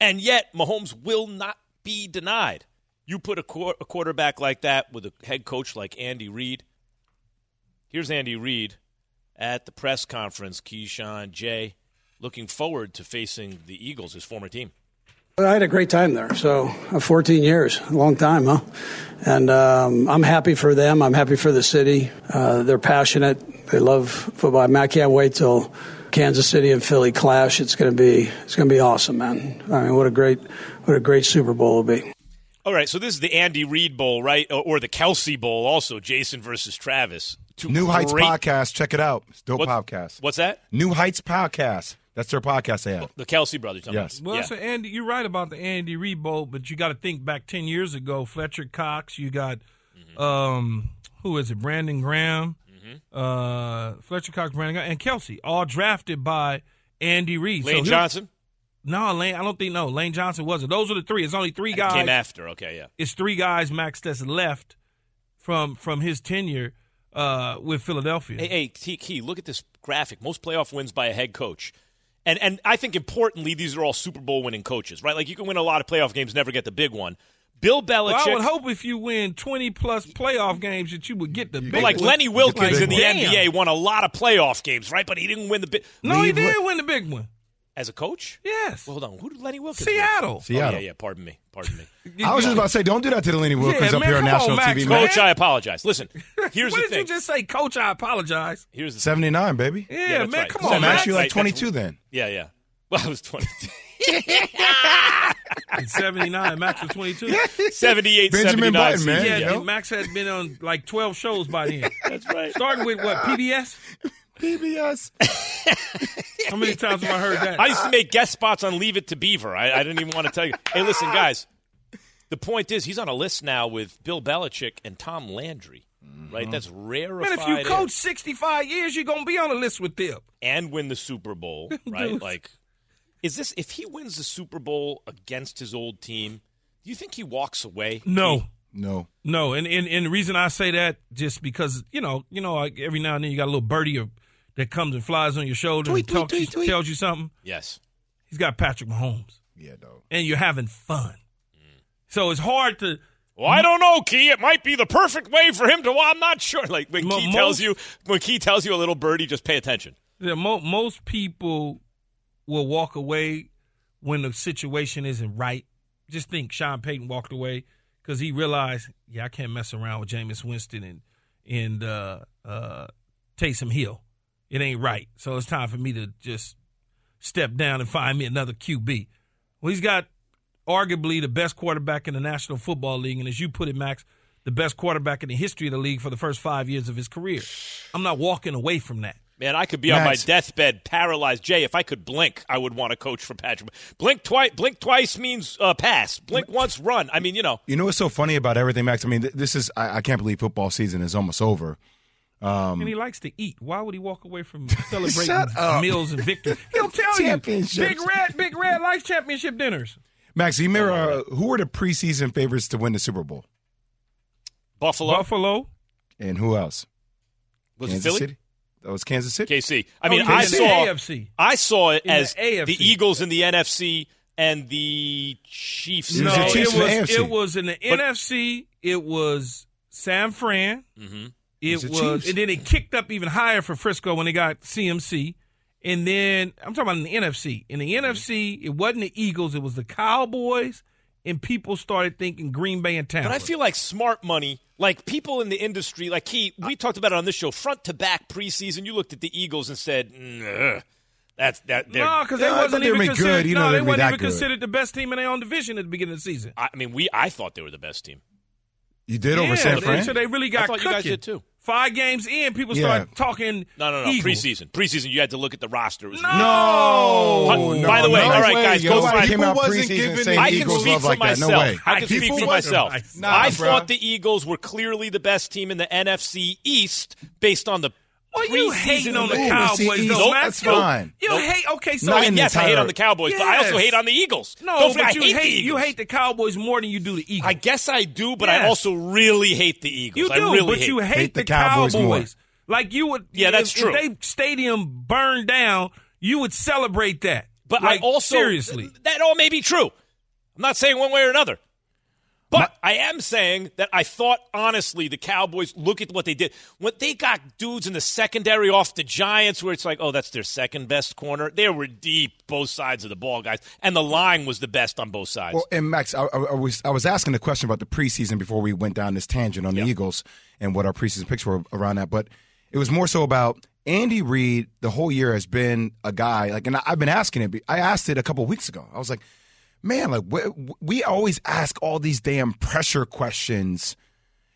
[0.00, 2.64] And yet, Mahomes will not be denied.
[3.06, 6.64] You put a, qu- a quarterback like that with a head coach like Andy Reid.
[7.88, 8.76] Here's Andy Reid
[9.36, 11.74] at the press conference, Keyshawn Jay,
[12.20, 14.72] looking forward to facing the Eagles, his former team.
[15.36, 16.32] I had a great time there.
[16.36, 18.60] So, uh, 14 years, a long time, huh?
[19.26, 21.02] And um, I'm happy for them.
[21.02, 22.10] I'm happy for the city.
[22.32, 23.66] Uh, they're passionate.
[23.66, 24.76] They love football.
[24.76, 25.74] I can't wait till
[26.12, 27.60] Kansas City and Philly clash.
[27.60, 29.60] It's going to be it's going to be awesome, man.
[29.72, 30.38] I mean, what a great
[30.84, 32.12] what a great Super Bowl will be.
[32.64, 35.98] All right, so this is the Andy Reid Bowl, right, or the Kelce Bowl, also
[35.98, 37.36] Jason versus Travis.
[37.56, 38.74] Two New Heights great- podcast.
[38.74, 39.24] Check it out.
[39.28, 40.20] It's dope What- podcast.
[40.22, 40.62] What's that?
[40.72, 41.96] New Heights podcast.
[42.14, 43.10] That's their podcast they have.
[43.16, 43.88] The Kelce brothers.
[43.90, 44.20] Yes.
[44.20, 44.42] Well, yeah.
[44.42, 47.46] so Andy, you're right about the Andy Reid Bowl, but you got to think back
[47.46, 48.24] ten years ago.
[48.24, 49.58] Fletcher Cox, you got
[49.98, 50.20] Mm-hmm.
[50.22, 50.90] um,
[51.22, 51.58] who is it?
[51.60, 52.56] Brandon Graham,
[53.12, 56.62] uh, Fletcher Cox, Brandon Graham, and Kelce, all drafted by
[57.00, 57.64] Andy Reid.
[57.64, 58.28] Lane he- Johnson
[58.84, 59.34] No, Lane.
[59.34, 59.86] I don't think no.
[59.88, 60.70] Lane Johnson wasn't.
[60.70, 61.24] Those are the three.
[61.24, 61.92] It's only three guys.
[61.94, 62.48] came after.
[62.50, 62.86] Okay, yeah.
[62.98, 64.76] It's three guys, Max, that's left
[65.36, 66.72] from from his tenure
[67.14, 68.38] uh, with Philadelphia.
[68.38, 70.22] Hey, hey, T Key, look at this graphic.
[70.22, 71.72] Most playoff wins by a head coach.
[72.26, 75.14] And and I think importantly, these are all Super Bowl winning coaches, right?
[75.14, 77.16] Like you can win a lot of playoff games, never get the big one.
[77.60, 78.12] Bill Belichick.
[78.12, 81.52] Well, I would hope if you win twenty plus playoff games that you would get
[81.52, 81.72] the big.
[81.72, 82.06] But like one.
[82.06, 83.16] Lenny Wilkens Like, in the damn.
[83.16, 85.06] NBA won a lot of playoff games, right?
[85.06, 85.84] But he didn't win the big.
[86.02, 87.28] No, he did win the big one.
[87.76, 88.38] As a coach?
[88.44, 88.86] Yes.
[88.86, 89.18] Well, hold on.
[89.18, 89.84] Who did Lenny Wilkens?
[89.88, 90.34] Seattle.
[90.34, 90.40] win?
[90.42, 90.76] Seattle.
[90.76, 90.92] Oh, yeah, yeah.
[90.96, 91.38] Pardon me.
[91.50, 92.22] Pardon me.
[92.24, 94.00] I was just about to say, don't do that to the Lenny Wilkens Yeah, up
[94.00, 94.88] man, here on national on, Max, TV.
[94.88, 95.08] man.
[95.08, 95.84] Coach, I apologize.
[95.84, 96.08] Listen,
[96.52, 96.98] here's what the did thing.
[97.00, 97.76] you just say, Coach?
[97.76, 98.68] I apologize.
[98.70, 99.86] Here's the 79, baby.
[99.90, 100.48] Yeah, Yeah, man, right.
[100.48, 101.06] come on, Oh, Max, Max.
[101.06, 101.98] you like 22 that's- then.
[102.12, 102.46] Yeah, yeah.
[102.90, 103.68] Well, I was 22.
[105.86, 107.34] '79, Max was 22.
[107.72, 109.22] 78, Benjamin 79 Button, man.
[109.22, 109.40] season.
[109.40, 111.90] Yeah, you Max had been on like 12 shows by then.
[112.08, 112.52] That's right.
[112.52, 113.76] Starting with what PBS?
[114.38, 115.10] PBS.
[116.50, 117.60] How many times have I heard that?
[117.60, 119.54] I used to make guest spots on Leave It to Beaver.
[119.56, 120.54] I, I didn't even want to tell you.
[120.72, 121.46] Hey, listen, guys.
[122.30, 125.86] The point is, he's on a list now with Bill Belichick and Tom Landry.
[126.32, 126.50] Right?
[126.50, 127.30] That's rarefied.
[127.30, 127.64] Man, if you air.
[127.64, 130.18] coach 65 years, you're gonna be on the list with them.
[130.42, 132.20] and win the Super Bowl, right?
[132.20, 132.50] Like,
[133.22, 136.40] is this if he wins the Super Bowl against his old team?
[136.82, 138.02] Do you think he walks away?
[138.04, 139.06] No, No.
[139.22, 142.54] no, and, and and the reason I say that just because you know, you know,
[142.56, 144.08] like every now and then you got a little birdie or,
[144.56, 146.68] that comes and flies on your shoulder Tweet, and talks, tweet, tweet, tweet.
[146.68, 147.30] tells you something.
[147.42, 147.80] Yes.
[148.24, 150.02] He's got Patrick Mahomes, Yeah, dog.
[150.10, 151.14] and you're having fun.
[152.08, 152.98] So it's hard to.
[153.36, 154.28] Well, I don't know, Key.
[154.30, 155.90] It might be the perfect way for him to.
[155.90, 156.64] Well, I'm not sure.
[156.66, 157.74] Like when Mo- Key tells you,
[158.06, 159.96] when Key tells you a little birdie, just pay attention.
[160.20, 161.80] Yeah, mo- most people
[162.46, 163.50] will walk away
[164.00, 165.64] when the situation isn't right.
[166.08, 167.64] Just think Sean Payton walked away
[168.02, 171.00] because he realized, yeah, I can't mess around with Jameis Winston and
[171.50, 172.86] and uh, uh,
[173.36, 174.00] Taysom Hill.
[174.50, 175.08] It ain't right.
[175.16, 176.56] So it's time for me to just
[177.18, 179.06] step down and find me another QB.
[179.60, 180.06] Well, he's got
[180.68, 184.04] arguably the best quarterback in the National Football League, and as you put it, Max,
[184.44, 186.96] the best quarterback in the history of the league for the first five years of
[186.96, 187.40] his career.
[187.94, 189.16] I'm not walking away from that.
[189.36, 191.42] Man, I could be on my deathbed, paralyzed.
[191.42, 193.70] Jay, if I could blink, I would want to coach for Patrick.
[193.98, 194.50] Blink twice.
[194.50, 196.20] Blink twice means uh, pass.
[196.20, 197.10] Blink once, run.
[197.12, 197.60] I mean, you know.
[197.66, 199.04] You know what's so funny about everything, Max?
[199.04, 201.78] I mean, th- this is, I, I can't believe football season is almost over.
[202.42, 203.56] Um, and he likes to eat.
[203.60, 206.58] Why would he walk away from celebrating meals and victories?
[206.74, 207.36] He'll tell you.
[207.38, 207.66] Big
[208.06, 209.96] Red, Big Red likes championship dinners.
[210.34, 213.44] Max, you remember uh, who were the preseason favorites to win the Super Bowl?
[214.78, 215.12] Buffalo.
[215.16, 215.68] Buffalo.
[216.18, 216.86] And who else?
[217.78, 218.18] Was it Philly?
[218.18, 218.36] City?
[218.82, 219.56] That was Kansas City.
[219.56, 219.86] KC.
[220.02, 221.28] I Oh, mean, in I saw AFC.
[221.38, 222.76] I saw it In the as AFC.
[222.80, 226.18] Eagles in the NFC and the Chiefs.
[226.18, 228.66] No, the the it Chiefs the was it was in the But- NFC.
[228.82, 230.84] It was San Fran.
[231.00, 231.32] Mhm.
[231.72, 234.60] It was was, and then it kicked up even higher for Frisco when they got
[234.60, 235.34] CMC.
[235.82, 237.64] And then I'm talking about in the NFC.
[237.68, 238.04] In the Mm-hmm.
[238.06, 239.54] NFC, it wasn't the Eagles.
[239.54, 240.82] It was the Cowboys,
[241.26, 243.28] and people started thinking Green Bay and Tampa.
[243.28, 246.96] But I feel like smart money, like people in the industry, like he, we talked
[246.96, 248.86] about it on this show, front to back preseason.
[248.86, 250.80] You looked at the Eagles and said, "Nah,
[251.36, 253.16] "That's that." no, because they Yeah, wasn't they were even good.
[253.16, 253.46] considered.
[253.46, 254.24] You know no, they'd they be wasn't even good.
[254.30, 256.54] considered the best team in their own division at the beginning of the season.
[256.56, 257.08] I mean, we.
[257.12, 258.22] I thought they were the best team.
[259.06, 260.02] You did over yeah, San Fran?
[260.04, 261.42] So they really got I thought you guys did too.
[261.64, 262.82] Five games in, people Yeah.
[263.04, 263.64] start talking.
[263.78, 264.10] No, no, no.
[264.10, 264.42] Eagles.
[264.42, 265.10] Preseason, preseason.
[265.10, 266.08] You had to look at the roster.
[266.08, 268.90] It was No, No, By the way, no all right, way, guys, yo.
[268.90, 271.50] go Nobody find- People wasn't preseason giving I can Eagles speak for like myself.
[271.50, 271.78] No way.
[271.86, 272.94] I can speak for myself.
[273.16, 273.66] Nah, I bro.
[273.68, 277.90] thought the Eagles were clearly the best team in the NFC East based on the
[278.34, 279.48] Well, you preseason hating on the numbers.
[279.78, 281.12] Cowboys, East, though, nope, that's You- fine.
[281.22, 281.40] You Nope.
[281.42, 281.64] hate.
[281.74, 283.94] Okay, so I mean, in yes, I hate on the Cowboys, but I also hate
[283.94, 284.56] on the Eagles.
[284.60, 286.90] No, Don't forget, but I you hate, hate the you hate the Cowboys more than
[286.90, 287.48] you do the Eagles.
[287.48, 290.28] I guess I do, but I also really hate the Eagles.
[290.28, 292.36] you I do, really but hate you hate, Hate the, the Cowboys Cowboys.
[292.66, 292.76] more.
[292.76, 293.26] Like you would.
[293.32, 293.94] Yeah, that's if, true.
[293.94, 297.46] If they stadium burned down, you would celebrate that.
[297.68, 298.90] But like, I also seriously.
[299.04, 299.86] that all may be true.
[300.56, 301.58] I'm not saying one way or another.
[302.60, 306.52] But I am saying that I thought honestly the Cowboys look at what they did.
[306.78, 310.30] When they got dudes in the secondary off the Giants where it's like, oh, that's
[310.30, 311.50] their second best corner.
[311.50, 313.58] They were deep both sides of the ball, guys.
[313.82, 315.54] And the line was the best on both sides.
[315.54, 318.60] Well, and Max, I, I, was I was asking the question about the preseason before
[318.60, 320.24] we went down this tangent on the Eagles
[320.60, 322.28] and what our preseason picks were around that, but
[322.72, 324.68] it was more so about Andy Reid.
[324.80, 327.62] The whole year has been a guy like, and I, I've been asking it.
[327.68, 328.86] I asked it a couple weeks ago.
[328.92, 329.20] I was like,
[329.84, 330.40] man, like we,
[330.80, 333.96] we always ask all these damn pressure questions.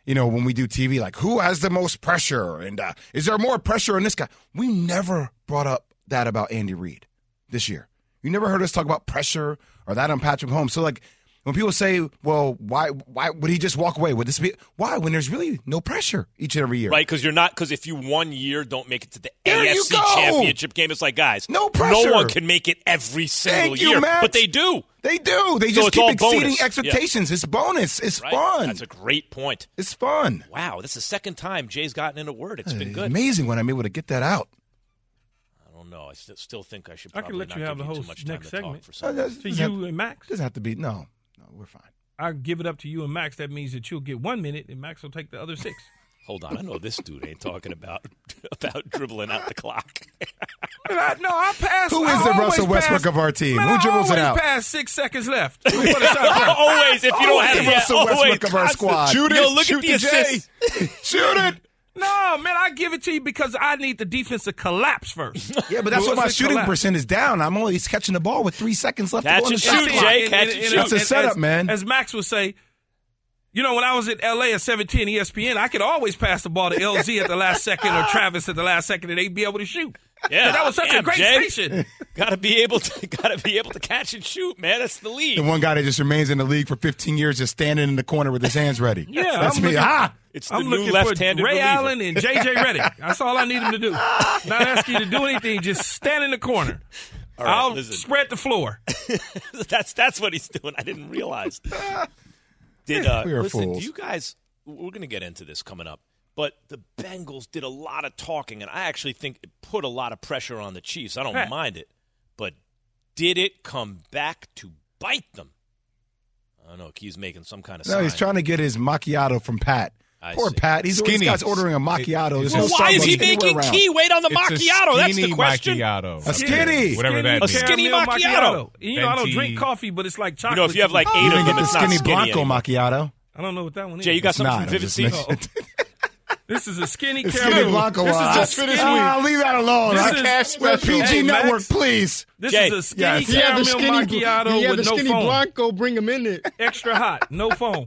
[0.04, 3.26] You know, when we do TV, like who has the most pressure, and uh, is
[3.26, 4.28] there more pressure on this guy?
[4.54, 7.06] We never brought up that about Andy Reid
[7.50, 7.88] this year.
[8.22, 10.70] You never heard us talk about pressure or that on Patrick Mahomes.
[10.70, 11.02] So like
[11.48, 14.12] when people say, "Well, why why would he just walk away?
[14.12, 17.24] Would this be why?" When there's really no pressure each and every year, Right, because
[17.24, 19.94] you're not because if you one year don't make it to the There AFC.
[20.14, 22.08] Championship game, it's like guys, No pressure.
[22.10, 24.20] No one can make it every single Thank you, year, Max.
[24.20, 24.82] but they do.
[25.02, 25.58] They do.
[25.58, 26.58] They So just it's keep exceeding bonus.
[26.60, 26.64] Yeah.
[26.66, 27.30] expectations.
[27.30, 28.00] It's bonus.
[28.00, 28.32] It's Right?
[28.32, 28.66] fun.
[28.66, 29.66] That's a great point.
[29.78, 30.44] it's fun.
[30.52, 32.60] Wow, that's the second time Jay's gotten in a word.
[32.60, 33.06] It's been It's good.
[33.06, 34.48] amazing when I'm able to get that out.
[35.66, 36.08] I don't know.
[36.10, 37.12] I st- still think I should.
[37.14, 38.84] I Probably can let not you have give the too host much time next segment.
[38.84, 39.42] for some Uh, reason.
[39.42, 40.26] to doesn't you and Max.
[40.26, 40.74] Doesn't have to be.
[40.74, 41.06] No, no,
[41.52, 41.82] we're fine.
[42.18, 43.36] I give it up to you and Max.
[43.36, 45.76] That means that you'll get one minute, and Max will take the other six.
[46.26, 48.04] Hold on, I know this dude ain't talking about
[48.52, 50.02] about dribbling out the clock.
[50.90, 51.90] I, no, I pass.
[51.90, 53.56] Who is I the Russell Westbrook pass- of our team?
[53.56, 54.36] Man, Who I dribbles it out?
[54.36, 55.62] Pass six seconds left.
[55.64, 59.06] the always, if you don't have the yeah, Russell always Westbrook of our squad.
[59.06, 60.88] Shoot it, Yo, look shoot at the the J.
[61.02, 61.67] Shoot it.
[61.98, 65.52] No, man, I give it to you because I need the defense to collapse first.
[65.70, 66.68] Yeah, but that's why my shooting collapse.
[66.68, 67.40] percent is down.
[67.42, 69.66] I'm only catching the ball with three seconds left Catch to go in and the
[69.66, 70.04] shot shoot, clock.
[70.04, 70.22] Jay.
[70.22, 70.76] And- Catch and- and and- shoot.
[70.76, 71.70] That's a and- setup, as, man.
[71.70, 72.54] As Max would say,
[73.52, 76.50] you know, when I was at LA at 17 ESPN, I could always pass the
[76.50, 79.34] ball to LZ at the last second or Travis at the last second, and they'd
[79.34, 79.96] be able to shoot.
[80.32, 81.48] Yeah, that was such damn, a great Jay.
[81.48, 81.84] station.
[82.14, 83.06] Got to be able to.
[83.06, 84.80] Got to be able to catch and shoot, man.
[84.80, 85.38] That's the lead.
[85.38, 87.94] The one guy that just remains in the league for 15 years, just standing in
[87.94, 89.06] the corner with his hands ready.
[89.08, 89.68] Yeah, that's I'm me.
[89.68, 91.68] looking- ah, It's the I'm new looking for left-handed Ray reliever.
[91.68, 92.96] Allen and JJ Redick.
[92.98, 93.92] That's all I need him to do.
[93.92, 95.60] Not asking you to do anything.
[95.62, 96.80] Just stand in the corner.
[97.38, 97.92] All right, I'll listen.
[97.92, 98.80] spread the floor.
[99.68, 100.74] that's that's what he's doing.
[100.76, 101.60] I didn't realize.
[102.88, 103.62] Did uh, We listen?
[103.64, 103.78] fools.
[103.78, 104.34] Do you guys?
[104.66, 106.00] We're going to get into this coming up,
[106.34, 109.88] but the Bengals did a lot of talking, and I actually think it put a
[109.88, 111.16] lot of pressure on the Chiefs.
[111.16, 111.48] I don't Right.
[111.48, 111.88] mind it,
[112.36, 112.54] but
[113.14, 115.50] did it come back to bite them?
[116.64, 116.90] I don't know.
[116.94, 117.86] Key's making some kind of.
[117.86, 118.02] no, sign.
[118.02, 119.92] he's trying to get his macchiato from Pat.
[120.20, 120.56] I Poor see.
[120.56, 120.84] Pat.
[120.84, 121.18] He's Skinny.
[121.18, 122.40] this guy's ordering a macchiato.
[122.40, 123.72] There's Well, no why is he Starbucks making around.
[123.72, 124.96] Key wait on the It's macchiato?
[124.96, 125.78] That's the question.
[125.78, 126.26] Macchiato.
[126.26, 126.96] A skinny.
[126.96, 127.52] Whatever that A means.
[127.58, 128.70] skinny Caramel macchiato.
[128.80, 130.56] You know, I don't drink coffee, but it's like chocolate.
[130.56, 130.56] You chocolate.
[130.56, 131.20] know, if you have like to me.
[131.20, 132.58] eight of them, get the it's not skinny skinny Blanco anymore.
[132.60, 133.12] macchiato.
[133.36, 134.04] I don't know what that one is.
[134.04, 134.56] Jay, you got It's something not.
[134.56, 135.48] from I'm Vivid just Seats?
[136.46, 137.52] This is a skinny The caramel.
[137.58, 138.04] skinny Blanco.
[138.04, 138.72] This is uh, just skinny.
[138.78, 139.94] Ah, leave that alone.
[139.96, 141.00] This I is- can't- We're special.
[141.00, 141.44] PG Hey, Max.
[141.44, 142.26] Network, please.
[142.38, 143.26] This Jay, is a skinny yes.
[143.28, 145.24] He had caramel the skinny, macchiato he had with the no skinny foam.
[145.26, 145.72] Blanco.
[145.72, 146.46] Bring him in it.
[146.58, 147.86] Extra hot, no foam.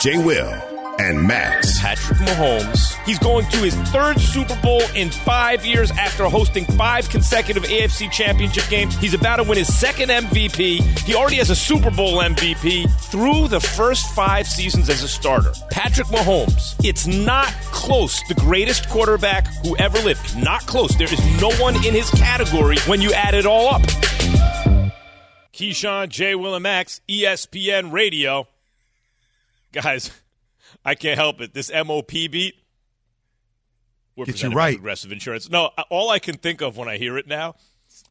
[0.00, 0.16] J.
[0.16, 0.50] Will,
[0.98, 1.78] and Max.
[1.78, 2.94] Patrick Mahomes.
[3.04, 8.10] He's going to his third Super Bowl in five years after hosting five consecutive AFC
[8.10, 8.96] championship games.
[8.96, 10.80] He's about to win his second MVP.
[11.00, 15.52] He already has a Super Bowl MVP through the first five seasons as a starter.
[15.70, 16.74] Patrick Mahomes.
[16.82, 18.22] It's not close.
[18.28, 20.34] The greatest quarterback who ever lived.
[20.34, 20.96] Not close.
[20.96, 23.82] There is no one in his category when you add it all up.
[25.52, 26.36] Keyshawn, J.
[26.36, 28.48] Will, and Max, ESPN Radio.
[29.72, 30.10] Guys,
[30.84, 31.54] I can't help it.
[31.54, 32.54] This MOP beat.
[34.16, 34.74] We're Get you right.
[34.74, 35.48] Progressive Insurance.
[35.48, 37.54] No, all I can think of when I hear it now,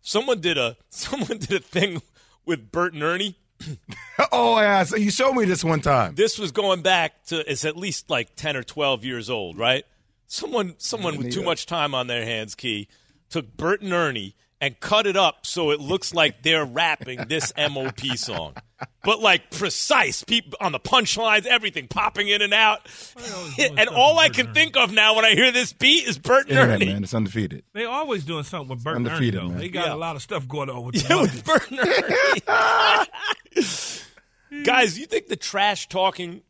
[0.02, 2.02] someone did a someone did a thing
[2.46, 3.36] with Bert and Ernie.
[4.32, 6.16] oh yeah, so you showed me this one time.
[6.16, 9.86] This was going back to it's at least like ten or twelve years old, right?
[10.28, 12.88] Someone someone with too much time on their hands, Key,
[13.30, 17.54] took Bert and Ernie and cut it up so it looks like they're rapping this
[17.58, 18.56] MOP song.
[19.04, 22.82] But like precise, people on the punchlines, everything popping in and out.
[23.78, 26.52] and all I can think of now when I hear this beat is Bert and
[26.52, 26.94] Internet, Ernie.
[26.94, 27.64] man, it's undefeated.
[27.74, 29.50] They always doing something with Bert and Ernie, Undefeated, though.
[29.50, 29.58] man.
[29.60, 29.94] They got Yeah.
[29.94, 32.42] a lot of stuff going on with the Yeah, with Bert and Ernie.
[34.64, 36.42] Guys, you think the trash talking,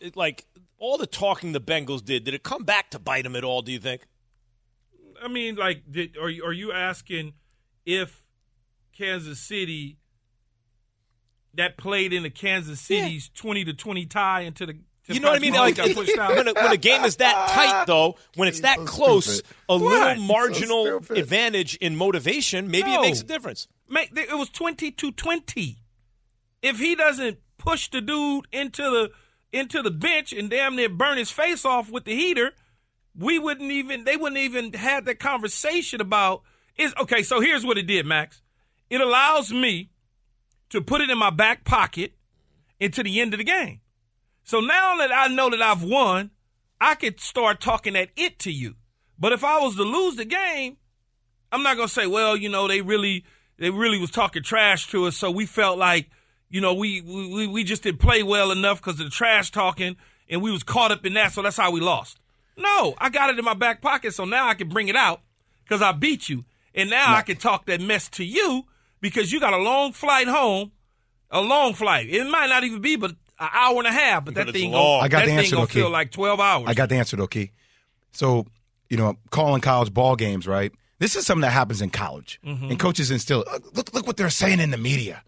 [0.00, 0.46] it, like
[0.78, 3.62] all the talking the Bengals did, did it come back to bite them at all?
[3.62, 4.02] Do you think?
[5.22, 7.34] I mean, like, did, are you, are you asking
[7.86, 8.22] if
[8.96, 9.98] Kansas City
[11.54, 14.72] that played in the Kansas City's twenty to twenty tie into the
[15.06, 15.52] to You know what I mean?
[15.52, 16.34] Like Mahomes got pushed out?
[16.36, 19.56] when a, when a game is that tight, though, when it's that close, stupid.
[19.68, 19.82] a What?
[19.82, 21.18] little He's so marginal stupid.
[21.18, 23.68] advantage in motivation, maybe it makes a difference.
[23.88, 25.78] Make it was twenty to twenty.
[26.62, 29.10] If he doesn't push the dude into the
[29.52, 32.52] into the bench and damn near burn his face off with the heater,
[33.16, 36.42] we wouldn't even they wouldn't even have that conversation about
[36.76, 37.22] is okay.
[37.22, 38.42] So here's what it did, Max.
[38.90, 39.90] It allows me
[40.70, 42.14] to put it in my back pocket
[42.80, 43.80] into the end of the game.
[44.42, 46.30] So now that I know that I've won,
[46.80, 48.74] I could start talking at it to you.
[49.18, 50.76] But if I was to lose the game,
[51.52, 53.24] I'm not gonna say, well, you know, they really
[53.56, 56.10] they really was talking trash to us, so we felt like,
[56.50, 59.96] you know, we we we just didn't play well enough because of the trash talking,
[60.28, 62.18] and we was caught up in that, so that's how we lost.
[62.56, 65.20] No, I got it in my back pocket, so now I can bring it out
[65.62, 66.44] because I beat you,
[66.74, 68.64] and now I can talk that mess to you
[69.00, 70.72] because you got a long flight home,
[71.30, 72.08] a long flight.
[72.10, 74.82] It might not even be but an hour and a half, but that thing gonna,
[75.00, 75.92] I got that the thing answer, gonna though, feel Key.
[75.92, 76.68] like twelve hours.
[76.68, 77.50] I got the answer though, Key.
[78.12, 78.46] So,
[78.88, 80.72] you know, calling college ball games, right?
[81.00, 82.70] This is something that happens in college, Mhm.
[82.70, 83.44] and coaches instill.
[83.74, 85.22] Look, look what they're saying in the media.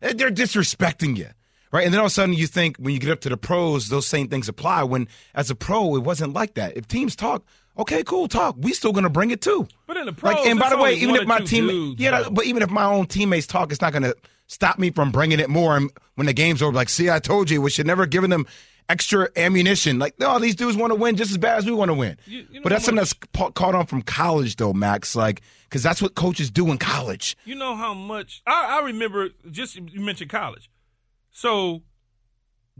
[0.00, 1.28] They're disrespecting you,
[1.70, 1.84] right?
[1.84, 3.90] And then all of a sudden, you think when you get up to the pros,
[3.90, 4.82] those same things apply.
[4.84, 6.74] When as a pro, it wasn't like that.
[6.78, 7.44] If teams talk,
[7.78, 8.56] okay, cool, talk.
[8.58, 9.66] We still gonna bring it too.
[9.86, 12.28] But in the pros, Like, and by the way, even if my team, dudes, yeah,
[12.30, 14.14] but even if my own teammates talk, it's not to
[14.46, 15.76] stop me from bringing it more.
[15.76, 18.46] And when the game's over, like, see, I told you, we should never given them
[18.88, 19.98] extra ammunition.
[20.00, 22.16] Like, no, these dudes want to win just as bad as we want to win.
[22.26, 23.14] You- you know but that's something that's
[23.54, 25.14] caught on from college, though, Max.
[25.14, 27.36] Like, because that's what coaches do in college.
[27.44, 29.28] You know how much I, I remember.
[29.50, 30.68] Just you mentioned college,
[31.30, 31.82] so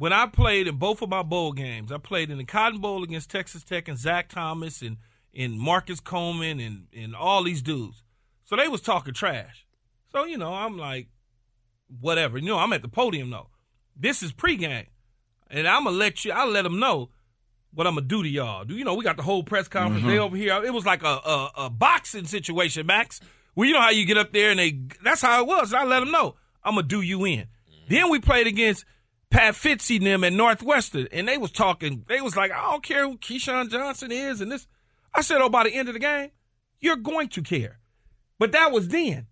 [0.01, 3.05] when I played in both of my bowl games, I played in the Cotton Bowl
[3.05, 4.97] against Texas Tech and Zach Thomas and
[5.35, 8.03] and Marcus Coleman and and all these dudes.
[8.47, 9.67] So they was talking trash.
[10.11, 11.09] So you know, I'm like,
[12.01, 12.39] whatever.
[12.39, 13.51] You know, I'm at the podium though.
[13.95, 14.87] This is pregame,
[15.51, 16.33] and I'm gonna let you.
[16.33, 17.11] I'll let them know
[17.75, 18.65] what I'm gonna do to y'all.
[18.65, 20.01] Do you know we got the whole press conference?
[20.01, 20.11] Mm-hmm.
[20.13, 20.65] They over here.
[20.65, 23.21] It was like a, a a boxing situation, Max.
[23.55, 24.81] Well, you know how you get up there and they.
[25.05, 25.75] That's how it was.
[25.75, 27.49] I let them know I'm gonna do you in.
[27.91, 28.87] Then we played against
[29.31, 32.05] Pat Fitzy and them at Northwestern, and they was talking.
[32.09, 34.67] They was like, I don't care who Keyshawn Johnson is, and this.
[35.15, 36.31] I said, oh, by the end of the game,
[36.81, 37.79] you're going to care.
[38.39, 39.27] But that was then.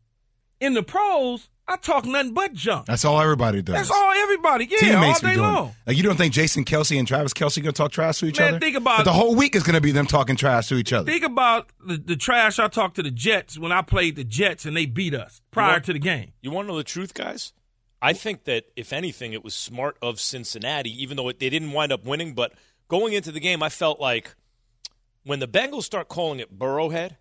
[0.61, 2.86] In the pros, I talk nothing but junk.
[2.86, 3.76] That's all everybody does.
[3.76, 4.66] That's all everybody.
[4.68, 5.74] Yeah, Teammates all day long.
[5.86, 8.40] Like, you don't think Jason Kelce and Travis Kelce going to talk trash to each
[8.40, 8.59] Man, other?
[8.61, 10.92] think about- But the whole week is going to be them talking trash to each
[10.92, 11.11] other.
[11.11, 14.64] Think about the, the trash I talked to the Jets when I played the Jets
[14.66, 16.32] and they beat us prior want- to the game.
[16.42, 17.53] You want to know the truth, guys?
[18.01, 21.72] I think that if anything, it was smart of Cincinnati, even though it, they didn't
[21.72, 22.34] wind up winning.
[22.34, 22.53] But
[22.88, 24.34] going into the game, I felt like
[25.24, 27.16] when the Bengals start calling it Burrowhead,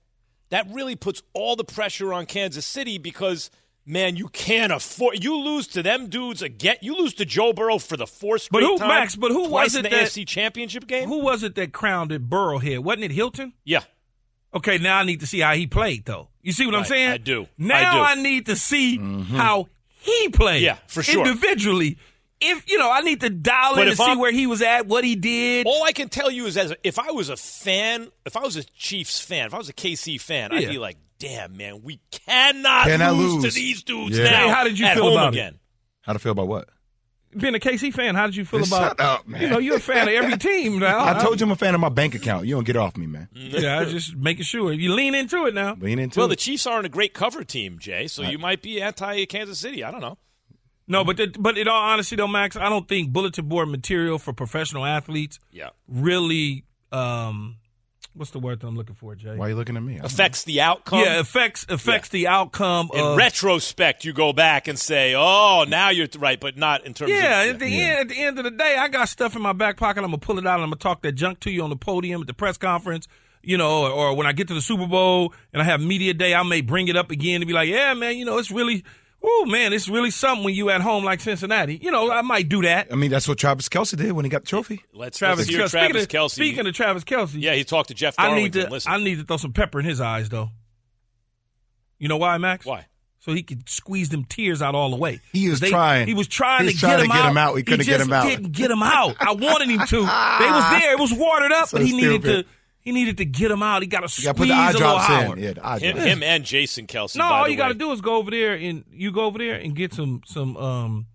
[0.49, 3.49] that really puts all the pressure on Kansas City because
[3.87, 5.23] man, you can't afford.
[5.23, 6.75] You lose to them dudes again.
[6.81, 8.89] You lose to Joe Burrow for the fourth straight But who, time.
[8.89, 9.15] Max?
[9.15, 11.07] But who twice was it in the that AFC Championship game?
[11.07, 12.79] Who was it that crowned it Burrowhead?
[12.79, 13.53] Wasn't it Hilton?
[13.63, 13.81] Yeah.
[14.53, 16.29] Okay, now I need to see how he played, though.
[16.41, 17.11] You see what I'm saying?
[17.11, 17.47] I do.
[17.57, 19.35] Now I I, need to see mm-hmm.
[19.35, 19.67] how
[20.07, 20.63] he played.
[20.63, 21.25] Yeah, for sure.
[21.25, 21.97] Individually.
[22.39, 24.61] If you know, I need to dial But in to see I'm- where he was
[24.61, 25.65] at, what he did.
[25.65, 28.55] All I can tell you is, as if I was a fan, if I was
[28.57, 31.99] a Chiefs fan, if I was a KC fan, I'd be like, "Damn, man, we
[32.11, 33.53] cannot, Cannot lose, lose.
[33.53, 34.25] to these dudes Yeah.
[34.25, 35.37] now." Hey, how did you at feel home about it?
[35.39, 35.59] again?
[36.03, 36.69] How to feel about what?
[37.37, 38.89] Being a KC fan, how did you feel Just about?
[38.97, 39.41] shut up, man.
[39.41, 41.05] You know, you're a fan of every team now.
[41.05, 42.45] I told you I'm a fan of my bank account.
[42.47, 43.29] You don't get off me, man.
[43.33, 45.75] Yeah, I just making sure you lean into it now.
[45.79, 46.29] Lean into Well, it.
[46.31, 49.83] the Chiefs aren't a great cover team, Jay, so you might be anti Kansas City.
[49.83, 50.17] I don't know.
[50.89, 54.17] No, but the, but in all honesty, though, Max, I don't think bulletin board material
[54.19, 55.69] for professional athletes Yeah.
[55.87, 56.63] really.
[56.93, 57.57] Um,
[58.17, 59.35] what's the word that I'm looking for, Jay?
[59.35, 59.99] Why are you looking at me?
[60.01, 60.99] Affects the outcome.
[60.99, 65.89] Yeah, affects affects the outcome In of retrospect, you go back and say, "Oh, now
[65.89, 68.37] you're th- right," but not in terms Yeah, of at the end at the end
[68.37, 69.99] of the day, I got stuff in my back pocket.
[69.99, 71.75] I'm gonna pull it out and I'm gonna talk that junk to you on the
[71.75, 73.07] podium at the press conference.
[73.43, 76.13] You know, or, or when I get to the Super Bowl and I have media
[76.13, 78.51] day, I may bring it up again to be like, yeah, man, you know, it's
[78.51, 78.83] really,
[79.29, 81.77] oh man, it's really something when you at home like Cincinnati.
[81.81, 82.87] You know, I might do that.
[82.91, 84.83] I mean, that's what Travis Kelce did when he got the trophy.
[84.93, 86.31] Let's, Travis, let's hear Travis speaking of, Kelce.
[86.31, 89.19] Speaking of Travis Kelce, yeah, he talked to Jeff I need to Listen, I need
[89.19, 90.49] to throw some pepper in his eyes though.
[91.99, 92.65] You know why, Max?
[92.65, 92.85] Why?
[93.19, 95.19] So he could squeeze them tears out all the way.
[95.33, 96.07] He was They- trying.
[96.07, 97.31] He was trying, He was to, trying get to him get out.
[97.31, 97.55] him out.
[97.55, 98.23] He couldn't get just him out.
[98.27, 99.15] Didn't get him out.
[99.19, 99.95] I wanted him to.
[99.97, 100.93] They was there.
[100.93, 102.45] It was watered up, So but he needed to.
[102.87, 103.81] He needed to get him out.
[103.81, 105.33] He got to You got to squeeze put the eye a little drops higher.
[105.35, 105.43] in.
[105.43, 106.07] Yeah, the eye him, drops.
[106.09, 107.17] him and Jason Kelce.
[107.17, 107.79] No, by all the you got to way.
[107.79, 111.07] do is go over there and you go over there and get some some um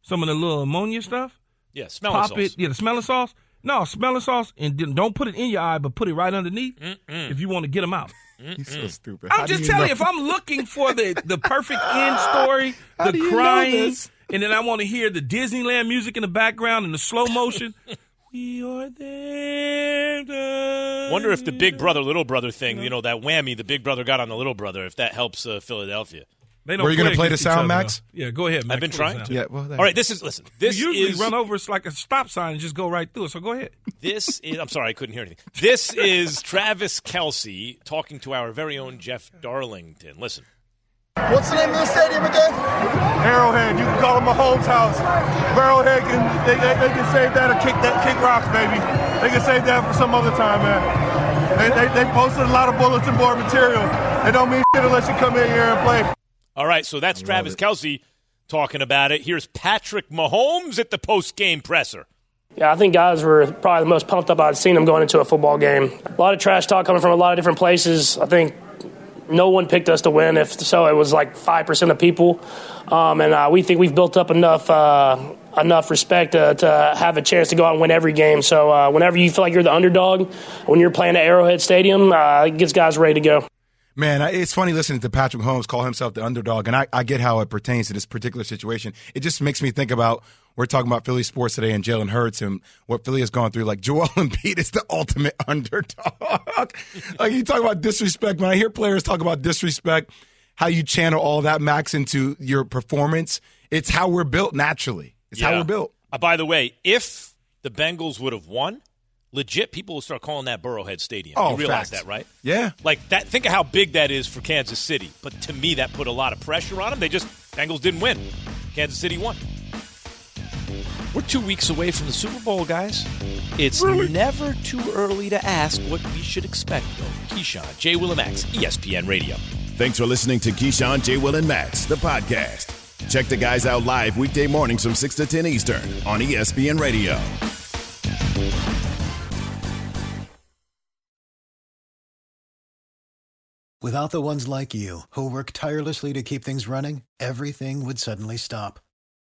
[0.00, 1.38] some of the little ammonia stuff.
[1.74, 2.38] Yeah, smelling Pop sauce.
[2.38, 2.54] it.
[2.56, 3.34] Yeah, the smelling sauce.
[3.62, 6.32] No, smelling sauce, and then don't put it in your eye, but put it right
[6.32, 7.30] underneath Mm-mm.
[7.30, 8.10] if you want to get them out.
[8.56, 9.30] He's so stupid.
[9.30, 9.86] I'm How do just you telling know?
[9.88, 13.36] you, if I'm looking for the the perfect end story, How the do you know
[13.36, 14.10] crying, this?
[14.32, 17.26] and then I want to hear the Disneyland music in the background and the slow
[17.26, 17.74] motion.
[18.32, 20.24] we are there.
[20.24, 23.82] to- Wonder if the big brother little brother thing, you know, that whammy the big
[23.82, 26.24] brother got on the little brother, if that helps uh, Philadelphia.
[26.66, 27.98] They don't Were you gonna play the against each sound, other, Max?
[28.00, 28.04] though.
[28.24, 28.66] Yeah, go ahead.
[28.66, 28.74] Max.
[28.74, 29.26] I've been Play the trying sound.
[29.28, 29.32] to.
[29.34, 30.44] Yeah, well, there- All right, this is listen.
[30.58, 31.54] This you usually is run over.
[31.54, 33.30] It's like a stop sign and just go right through it.
[33.30, 33.70] So go ahead.
[34.00, 34.58] This is.
[34.58, 35.44] I'm sorry, I couldn't hear anything.
[35.60, 40.18] This is Travis Kelce talking to our very own Jeff Darlington.
[40.18, 40.44] Listen.
[41.28, 42.52] What's the name of the stadium again?
[43.20, 44.98] Arrowhead, you can call it Mahomes' house.
[45.52, 48.80] Arrowhead can they, they, they can save that or kick that kick rocks, baby.
[49.20, 50.80] They can save that for some other time, man.
[51.58, 53.82] They, they, they posted a lot of bulletin board material.
[54.24, 56.14] They don't mean shit unless you come in here and play.
[56.56, 58.00] All right, so that's Travis Kelce
[58.48, 59.22] talking about it.
[59.22, 62.06] Here's Patrick Mahomes at the post game presser.
[62.56, 65.20] Yeah, I think guys were probably the most pumped up I'd seen them going into
[65.20, 65.92] a football game.
[66.04, 68.18] A lot of trash talk coming from a lot of different places.
[68.18, 68.54] I think
[69.30, 70.36] no one picked us to win.
[70.36, 72.40] If so, it was like five percent of people,
[72.88, 75.18] um, and uh, we think we've built up enough uh,
[75.58, 78.42] enough respect uh, to have a chance to go out and win every game.
[78.42, 80.32] So uh, whenever you feel like you're the underdog,
[80.66, 83.46] when you're playing at Arrowhead Stadium, uh, it gets guys ready to go.
[83.96, 87.20] Man, it's funny listening to Patrick Mahomes call himself the underdog, and I, I get
[87.20, 88.94] how it pertains to this particular situation.
[89.14, 90.22] It just makes me think about
[90.60, 93.64] we're talking about Philly sports today and Jalen Hurts and what Philly has gone through.
[93.64, 96.74] Like Joel Embiid is the ultimate underdog.
[97.18, 98.40] like you talk about disrespect.
[98.40, 100.10] When I hear players talk about disrespect,
[100.56, 103.40] how you channel all that max into your performance,
[103.70, 105.14] it's how we're built naturally.
[105.30, 105.94] It's how we're built.
[106.12, 108.82] Uh, by the way, if the Bengals would have won,
[109.32, 111.36] legit people will start calling that Burrowhead Stadium.
[111.38, 112.02] Oh, you realize facts.
[112.02, 112.26] that, right?
[112.42, 112.72] Yeah.
[112.84, 113.26] Like that.
[113.26, 115.10] Think of how big that is for Kansas City.
[115.22, 117.00] But to me, that put a lot of pressure on them.
[117.00, 118.20] They just Bengals didn't win.
[118.74, 119.36] Kansas City won.
[121.14, 123.04] We're two weeks away from the Super Bowl, guys.
[123.58, 127.34] It's never too early to ask what we should expect, though.
[127.34, 127.94] Keyshawn, J.
[127.94, 129.34] Willimax, ESPN Radio.
[129.76, 131.16] Thanks for listening to Keyshawn, J.
[131.16, 132.76] Will, and Max, the podcast.
[133.10, 137.20] Check the guys out live weekday mornings from 6 to 10 Eastern on ESPN Radio.
[143.82, 148.36] Without the ones like you, who work tirelessly to keep things running, everything would suddenly
[148.36, 148.78] stop.